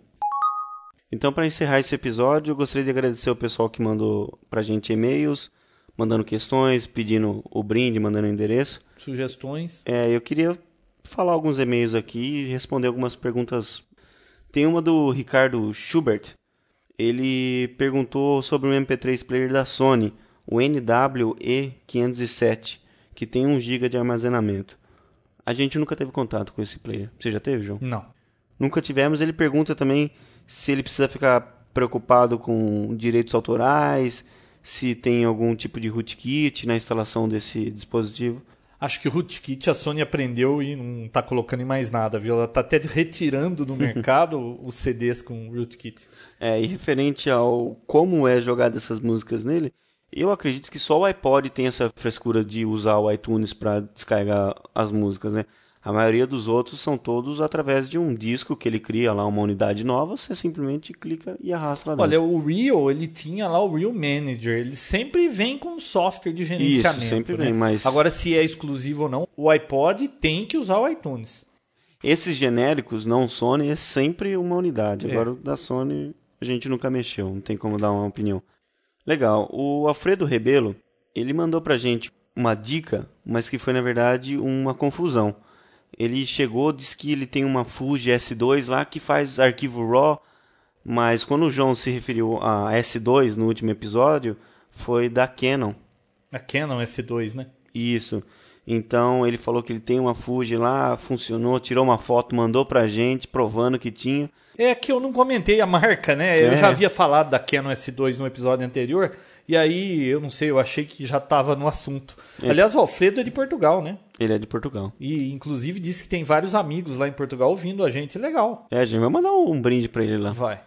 Então, 1.15 1.33
para 1.33 1.47
encerrar 1.47 1.79
esse 1.79 1.95
episódio, 1.95 2.51
eu 2.51 2.57
gostaria 2.57 2.83
de 2.83 2.91
agradecer 2.91 3.31
o 3.31 3.37
pessoal 3.37 3.71
que 3.71 3.81
mandou 3.81 4.37
pra 4.51 4.63
gente 4.63 4.93
e-mails, 4.93 5.49
mandando 5.97 6.25
questões, 6.25 6.89
pedindo 6.89 7.41
o 7.53 7.63
brinde, 7.63 8.01
mandando 8.01 8.27
o 8.27 8.31
endereço. 8.31 8.81
Sugestões? 8.97 9.85
É, 9.87 10.11
eu 10.11 10.21
queria 10.21 10.59
falar 11.05 11.33
alguns 11.33 11.61
e-mails 11.61 11.95
aqui 11.95 12.19
e 12.19 12.49
responder 12.49 12.89
algumas 12.89 13.15
perguntas. 13.15 13.81
Tem 14.51 14.67
uma 14.67 14.83
do 14.83 15.13
Ricardo 15.13 15.73
Schubert. 15.73 16.35
Ele 16.99 17.69
perguntou 17.79 18.43
sobre 18.43 18.69
o 18.69 18.73
MP3 18.73 19.25
player 19.25 19.53
da 19.53 19.65
Sony, 19.65 20.13
o 20.45 20.57
NWE507, 20.57 22.81
que 23.15 23.25
tem 23.25 23.47
1 23.47 23.61
GB 23.61 23.89
de 23.89 23.97
armazenamento. 23.97 24.77
A 25.47 25.55
gente 25.55 25.79
nunca 25.79 25.95
teve 25.95 26.11
contato 26.11 26.53
com 26.53 26.61
esse 26.61 26.77
player. 26.77 27.09
Você 27.21 27.31
já 27.31 27.39
teve, 27.39 27.63
João? 27.63 27.79
Não. 27.81 28.05
Nunca 28.59 28.83
tivemos. 28.83 29.21
Ele 29.21 29.33
pergunta 29.33 29.77
também 29.77 30.11
se 30.47 30.73
ele 30.73 30.83
precisa 30.83 31.09
ficar 31.09 31.67
preocupado 31.73 32.39
com 32.39 32.95
direitos 32.97 33.35
autorais, 33.35 34.25
se 34.63 34.95
tem 34.95 35.25
algum 35.25 35.55
tipo 35.55 35.79
de 35.81 35.89
rootkit 35.89 36.67
na 36.67 36.77
instalação 36.77 37.29
desse 37.29 37.71
dispositivo. 37.71 38.43
Acho 38.81 39.01
que 39.01 39.09
o 39.09 39.11
rootkit 39.11 39.71
a 39.71 39.75
Sony 39.75 40.01
aprendeu 40.03 40.63
e 40.63 40.77
não 40.77 41.07
está 41.07 41.23
colocando 41.23 41.61
em 41.61 41.65
mais 41.65 41.91
nada, 41.91 42.19
viu? 42.19 42.35
Ela 42.35 42.45
está 42.45 42.61
até 42.61 42.79
retirando 42.79 43.65
do 43.65 43.75
mercado 43.77 44.59
os 44.65 44.75
CDs 44.75 45.23
com 45.23 45.51
rootkit. 45.51 46.07
É, 46.39 46.61
e 46.61 46.67
referente 46.67 47.31
ao 47.31 47.77
como 47.87 48.29
é 48.29 48.41
jogada 48.41 48.77
essas 48.77 49.01
músicas 49.01 49.45
nele, 49.45 49.73
eu 50.13 50.31
acredito 50.31 50.71
que 50.71 50.79
só 50.79 51.01
o 51.01 51.05
iPod 51.05 51.51
tem 51.51 51.67
essa 51.67 51.91
frescura 51.97 52.45
de 52.45 52.65
usar 52.65 52.99
o 52.99 53.11
iTunes 53.11 53.53
para 53.53 53.81
descarregar 53.81 54.55
as 54.75 54.93
músicas, 54.93 55.35
né? 55.35 55.45
A 55.85 55.93
maioria 55.93 56.27
dos 56.27 56.49
outros 56.49 56.81
são 56.81 56.97
todos 56.97 57.43
através 57.43 57.91
de 57.91 57.99
um 57.99 58.15
disco 58.15 58.57
que 58.57 58.67
ele 58.67 58.81
cria 58.81 59.13
lá 59.13 59.27
uma 59.27 59.43
unidade 59.43 59.85
nova, 59.85 60.17
você 60.17 60.35
simplesmente 60.35 60.95
clica 60.95 61.37
e 61.43 61.53
arrasta 61.53 61.91
lá 61.91 61.95
dentro. 61.95 62.09
Olha, 62.09 62.23
o 62.23 62.43
Real, 62.43 62.91
ele 62.91 63.07
tinha 63.07 63.47
lá 63.47 63.63
o 63.63 63.75
Real 63.75 63.93
Manager, 63.93 64.61
ele 64.61 64.75
sempre 64.75 65.29
vem 65.29 65.59
com 65.59 65.75
um 65.75 65.79
software 65.79 66.33
de 66.33 66.43
gerenciamento. 66.43 67.01
Isso, 67.03 67.09
sempre 67.11 67.37
né? 67.37 67.45
vem, 67.45 67.53
mas 67.53 67.85
Agora, 67.85 68.09
se 68.09 68.35
é 68.35 68.43
exclusivo 68.43 69.03
ou 69.03 69.09
não, 69.11 69.29
o 69.37 69.51
iPod 69.51 70.09
tem 70.09 70.47
que 70.47 70.57
usar 70.57 70.79
o 70.79 70.89
iTunes. 70.89 71.45
esses 72.03 72.35
genéricos 72.35 73.05
não 73.05 73.29
Sony 73.29 73.69
é 73.69 73.77
sempre 73.77 74.39
uma 74.39 74.57
unidade. 74.57 75.07
É. 75.07 75.13
Agora 75.13 75.33
o 75.33 75.37
da 75.37 75.55
Sony 75.55 76.15
a 76.41 76.45
gente 76.47 76.67
nunca 76.67 76.89
mexeu, 76.89 77.29
não 77.29 77.43
tem 77.43 77.59
como 77.59 77.79
dar 77.79 77.93
uma 77.93 78.07
opinião. 78.07 78.43
Legal. 79.07 79.51
O 79.53 79.87
Alfredo 79.87 80.25
Rebelo, 80.25 80.75
ele 81.15 81.35
mandou 81.35 81.61
pra 81.61 81.77
gente 81.77 82.11
uma 82.35 82.55
dica, 82.55 83.07
mas 83.25 83.51
que 83.51 83.59
foi 83.59 83.75
na 83.75 83.83
verdade 83.83 84.39
uma 84.39 84.73
confusão. 84.73 85.37
Ele 85.99 86.27
chegou, 86.27 86.73
disse 86.73 86.97
que 86.97 87.13
ele 87.13 87.27
tem 87.27 87.45
uma 87.45 87.65
Fuji 87.65 88.11
S2 88.11 88.69
lá 88.69 88.85
que 88.85 88.99
faz 88.99 89.39
arquivo 89.39 89.89
RAW, 89.89 90.23
mas 90.85 91.25
quando 91.25 91.47
o 91.47 91.51
João 91.51 91.75
se 91.75 91.91
referiu 91.91 92.39
a 92.43 92.73
S2 92.73 93.37
no 93.37 93.47
último 93.47 93.71
episódio, 93.71 94.37
foi 94.71 95.09
da 95.09 95.27
Canon. 95.27 95.73
A 96.33 96.39
Canon 96.39 96.81
S2, 96.81 97.35
né? 97.35 97.47
Isso. 97.75 98.23
Então 98.67 99.27
ele 99.27 99.37
falou 99.37 99.63
que 99.63 99.73
ele 99.73 99.81
tem 99.81 100.01
uma 100.01 100.15
Fuji 100.15 100.57
lá, 100.57 100.97
funcionou, 100.97 101.61
tirou 101.61 101.85
uma 101.85 101.99
foto, 101.99 102.35
mandou 102.35 102.65
pra 102.65 102.89
gente, 102.89 103.29
provando 103.29 103.79
que 103.79 103.91
tinha. 103.91 104.31
É 104.57 104.75
que 104.75 104.93
eu 104.93 105.01
não 105.01 105.13
comentei 105.13 105.61
a 105.61 105.67
marca, 105.67 106.15
né? 106.15 106.41
Eu 106.41 106.53
É. 106.53 106.57
já 106.57 106.69
havia 106.69 106.89
falado 106.89 107.31
da 107.31 107.39
Canon 107.39 107.71
S2 107.71 108.19
no 108.19 108.27
episódio 108.27 108.65
anterior, 108.65 109.13
e 109.49 109.57
aí, 109.57 110.05
eu 110.07 110.21
não 110.21 110.31
sei, 110.31 110.51
eu 110.51 110.59
achei 110.59 110.85
que 110.85 111.05
já 111.05 111.19
estava 111.19 111.55
no 111.57 111.67
assunto. 111.69 112.17
Aliás, 112.43 112.75
o 112.75 112.79
Alfredo 112.81 113.21
é 113.21 113.25
de 113.25 113.31
Portugal, 113.31 113.83
né? 113.83 113.99
Ele 114.19 114.33
é 114.33 114.39
de 114.39 114.47
Portugal. 114.47 114.93
E 114.99 115.33
inclusive 115.33 115.81
disse 115.81 116.03
que 116.05 116.09
tem 116.09 116.23
vários 116.23 116.55
amigos 116.55 116.99
lá 116.99 117.09
em 117.09 117.13
Portugal 117.13 117.51
ouvindo 117.51 117.85
a 117.85 117.91
gente. 117.91 118.17
Legal. 118.19 118.67
É, 118.71 118.79
a 118.81 118.85
gente 118.85 119.01
vai 119.01 119.09
mandar 119.11 119.33
um 119.33 119.61
brinde 119.61 119.89
pra 119.89 120.03
ele 120.05 120.17
lá. 120.19 120.31
Vai. 120.31 120.61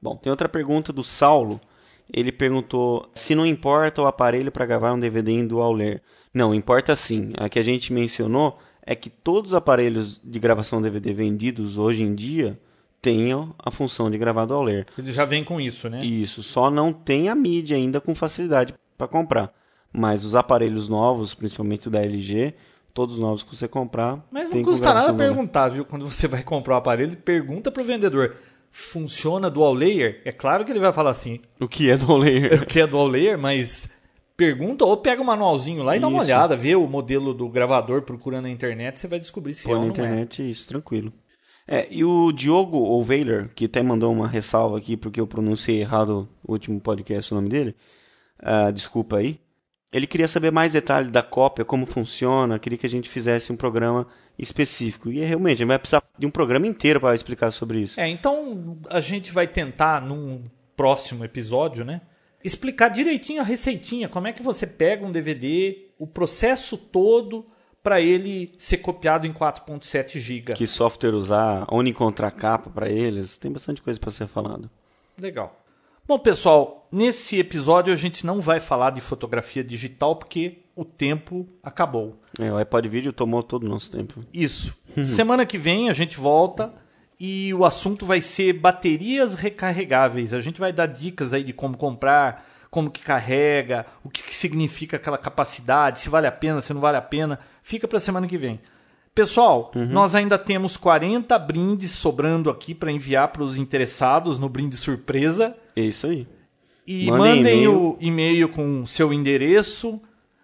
Bom, 0.00 0.16
tem 0.16 0.30
outra 0.30 0.48
pergunta 0.48 0.92
do 0.92 1.02
Saulo. 1.02 1.60
Ele 2.12 2.30
perguntou 2.30 3.08
se 3.14 3.34
não 3.34 3.46
importa 3.46 4.02
o 4.02 4.06
aparelho 4.06 4.52
para 4.52 4.66
gravar 4.66 4.92
um 4.92 5.00
DVD 5.00 5.32
em 5.32 5.46
dual 5.46 5.72
layer. 5.72 6.02
Não, 6.32 6.54
importa 6.54 6.94
sim. 6.94 7.32
A 7.38 7.48
que 7.48 7.58
a 7.58 7.62
gente 7.64 7.92
mencionou 7.92 8.58
é 8.86 8.94
que 8.94 9.08
todos 9.08 9.52
os 9.52 9.56
aparelhos 9.56 10.20
de 10.22 10.38
gravação 10.38 10.82
DVD 10.82 11.12
vendidos 11.14 11.78
hoje 11.78 12.02
em 12.02 12.14
dia 12.14 12.58
tenham 13.04 13.54
a 13.58 13.70
função 13.70 14.10
de 14.10 14.16
gravar 14.16 14.46
dual 14.46 14.62
layer. 14.62 14.86
Ele 14.96 15.12
já 15.12 15.26
vem 15.26 15.44
com 15.44 15.60
isso, 15.60 15.90
né? 15.90 16.02
Isso, 16.02 16.42
só 16.42 16.70
não 16.70 16.90
tem 16.90 17.28
a 17.28 17.34
mídia 17.34 17.76
ainda 17.76 18.00
com 18.00 18.14
facilidade 18.14 18.72
para 18.96 19.06
comprar. 19.06 19.52
Mas 19.92 20.24
os 20.24 20.34
aparelhos 20.34 20.88
novos, 20.88 21.34
principalmente 21.34 21.88
o 21.88 21.90
da 21.90 22.02
LG, 22.02 22.54
todos 22.94 23.16
os 23.16 23.20
novos 23.20 23.42
que 23.42 23.54
você 23.54 23.68
comprar, 23.68 24.26
Mas 24.30 24.48
não 24.48 24.62
custa 24.62 24.94
nada 24.94 25.12
perguntar, 25.12 25.68
viu? 25.68 25.84
Quando 25.84 26.06
você 26.06 26.26
vai 26.26 26.42
comprar 26.42 26.76
o 26.76 26.78
aparelho, 26.78 27.14
pergunta 27.18 27.70
pro 27.70 27.84
vendedor. 27.84 28.36
Funciona 28.72 29.50
dual 29.50 29.74
layer? 29.74 30.22
É 30.24 30.32
claro 30.32 30.64
que 30.64 30.72
ele 30.72 30.80
vai 30.80 30.92
falar 30.92 31.10
assim, 31.10 31.40
O 31.60 31.68
que 31.68 31.90
é 31.90 31.98
dual 31.98 32.16
layer? 32.16 32.54
o 32.64 32.66
que 32.66 32.80
é 32.80 32.86
dual 32.86 33.06
layer, 33.06 33.38
mas 33.38 33.86
pergunta 34.34 34.86
ou 34.86 34.96
pega 34.96 35.20
o 35.20 35.26
manualzinho 35.26 35.82
lá 35.82 35.94
e 35.94 36.00
dá 36.00 36.08
uma 36.08 36.16
Isso. 36.18 36.26
olhada, 36.26 36.56
vê 36.56 36.74
o 36.74 36.86
modelo 36.86 37.34
do 37.34 37.48
gravador 37.50 38.00
procura 38.00 38.40
na 38.40 38.48
internet, 38.48 38.98
você 38.98 39.06
vai 39.06 39.20
descobrir 39.20 39.52
se 39.52 39.66
é 39.66 39.74
Põe 39.74 39.74
ou 39.74 39.80
na 39.82 39.86
é. 39.86 39.90
internet, 39.90 40.50
isso, 40.50 40.66
tranquilo. 40.66 41.12
É, 41.66 41.86
e 41.90 42.04
o 42.04 42.30
Diogo 42.30 42.78
Oveiler, 42.78 43.50
que 43.54 43.64
até 43.64 43.82
mandou 43.82 44.12
uma 44.12 44.28
ressalva 44.28 44.76
aqui 44.76 44.96
porque 44.96 45.20
eu 45.20 45.26
pronunciei 45.26 45.80
errado 45.80 46.28
o 46.46 46.52
último 46.52 46.78
podcast 46.78 47.32
o 47.32 47.36
nome 47.36 47.48
dele, 47.48 47.74
ah, 48.38 48.70
desculpa 48.70 49.16
aí. 49.16 49.40
Ele 49.90 50.06
queria 50.06 50.26
saber 50.26 50.50
mais 50.50 50.72
detalhes 50.72 51.10
da 51.10 51.22
cópia, 51.22 51.64
como 51.64 51.86
funciona, 51.86 52.58
queria 52.58 52.76
que 52.76 52.84
a 52.84 52.90
gente 52.90 53.08
fizesse 53.08 53.52
um 53.52 53.56
programa 53.56 54.06
específico. 54.36 55.10
E 55.10 55.20
realmente, 55.20 55.54
a 55.54 55.58
gente 55.58 55.68
vai 55.68 55.78
precisar 55.78 56.02
de 56.18 56.26
um 56.26 56.30
programa 56.30 56.66
inteiro 56.66 57.00
para 57.00 57.14
explicar 57.14 57.50
sobre 57.52 57.80
isso. 57.80 57.98
É, 58.00 58.08
então 58.08 58.76
a 58.90 59.00
gente 59.00 59.30
vai 59.30 59.46
tentar 59.46 60.02
num 60.02 60.44
próximo 60.76 61.24
episódio, 61.24 61.84
né? 61.84 62.00
Explicar 62.42 62.88
direitinho 62.88 63.40
a 63.40 63.44
receitinha, 63.44 64.08
como 64.08 64.26
é 64.26 64.32
que 64.32 64.42
você 64.42 64.66
pega 64.66 65.06
um 65.06 65.12
DVD, 65.12 65.86
o 65.98 66.06
processo 66.06 66.76
todo 66.76 67.46
para 67.84 68.00
ele 68.00 68.54
ser 68.56 68.78
copiado 68.78 69.26
em 69.26 69.32
4.7 69.32 70.18
GB. 70.18 70.54
Que 70.54 70.66
software 70.66 71.14
usar, 71.14 71.66
onde 71.70 71.90
encontrar 71.90 72.30
capa 72.30 72.70
para 72.70 72.88
eles, 72.88 73.36
tem 73.36 73.52
bastante 73.52 73.82
coisa 73.82 74.00
para 74.00 74.10
ser 74.10 74.26
falado. 74.26 74.70
Legal. 75.20 75.60
Bom, 76.08 76.18
pessoal, 76.18 76.88
nesse 76.90 77.38
episódio 77.38 77.92
a 77.92 77.96
gente 77.96 78.24
não 78.24 78.40
vai 78.40 78.58
falar 78.58 78.90
de 78.90 79.02
fotografia 79.02 79.62
digital 79.62 80.16
porque 80.16 80.62
o 80.74 80.82
tempo 80.84 81.46
acabou. 81.62 82.18
É, 82.38 82.50
o 82.50 82.56
iPod 82.56 82.88
Video 82.88 83.12
tomou 83.12 83.42
todo 83.42 83.64
o 83.64 83.68
nosso 83.68 83.90
tempo. 83.90 84.18
Isso. 84.32 84.74
Semana 85.04 85.44
que 85.44 85.58
vem 85.58 85.90
a 85.90 85.92
gente 85.92 86.18
volta 86.18 86.72
e 87.20 87.52
o 87.52 87.66
assunto 87.66 88.06
vai 88.06 88.22
ser 88.22 88.54
baterias 88.54 89.34
recarregáveis. 89.34 90.32
A 90.32 90.40
gente 90.40 90.58
vai 90.58 90.72
dar 90.72 90.86
dicas 90.86 91.34
aí 91.34 91.44
de 91.44 91.52
como 91.52 91.76
comprar, 91.76 92.46
como 92.74 92.90
que 92.90 93.02
carrega, 93.02 93.86
o 94.02 94.10
que, 94.10 94.24
que 94.24 94.34
significa 94.34 94.96
aquela 94.96 95.16
capacidade, 95.16 96.00
se 96.00 96.08
vale 96.08 96.26
a 96.26 96.32
pena, 96.32 96.60
se 96.60 96.74
não 96.74 96.80
vale 96.80 96.96
a 96.96 97.02
pena. 97.02 97.38
Fica 97.62 97.86
para 97.86 98.00
semana 98.00 98.26
que 98.26 98.36
vem. 98.36 98.58
Pessoal, 99.14 99.70
nós 99.76 100.16
ainda 100.16 100.36
temos 100.36 100.76
40 100.76 101.38
brindes 101.38 101.92
sobrando 101.92 102.50
aqui 102.50 102.74
para 102.74 102.90
enviar 102.90 103.28
para 103.28 103.44
os 103.44 103.56
interessados 103.56 104.40
no 104.40 104.48
brinde 104.48 104.76
surpresa. 104.76 105.54
É 105.76 105.82
isso 105.82 106.08
aí. 106.08 106.26
E 106.84 107.06
Mandem 107.12 107.36
mandem 107.36 107.68
o 107.68 107.96
e-mail 108.00 108.48
com 108.48 108.84
seu 108.84 109.12
endereço. 109.12 110.00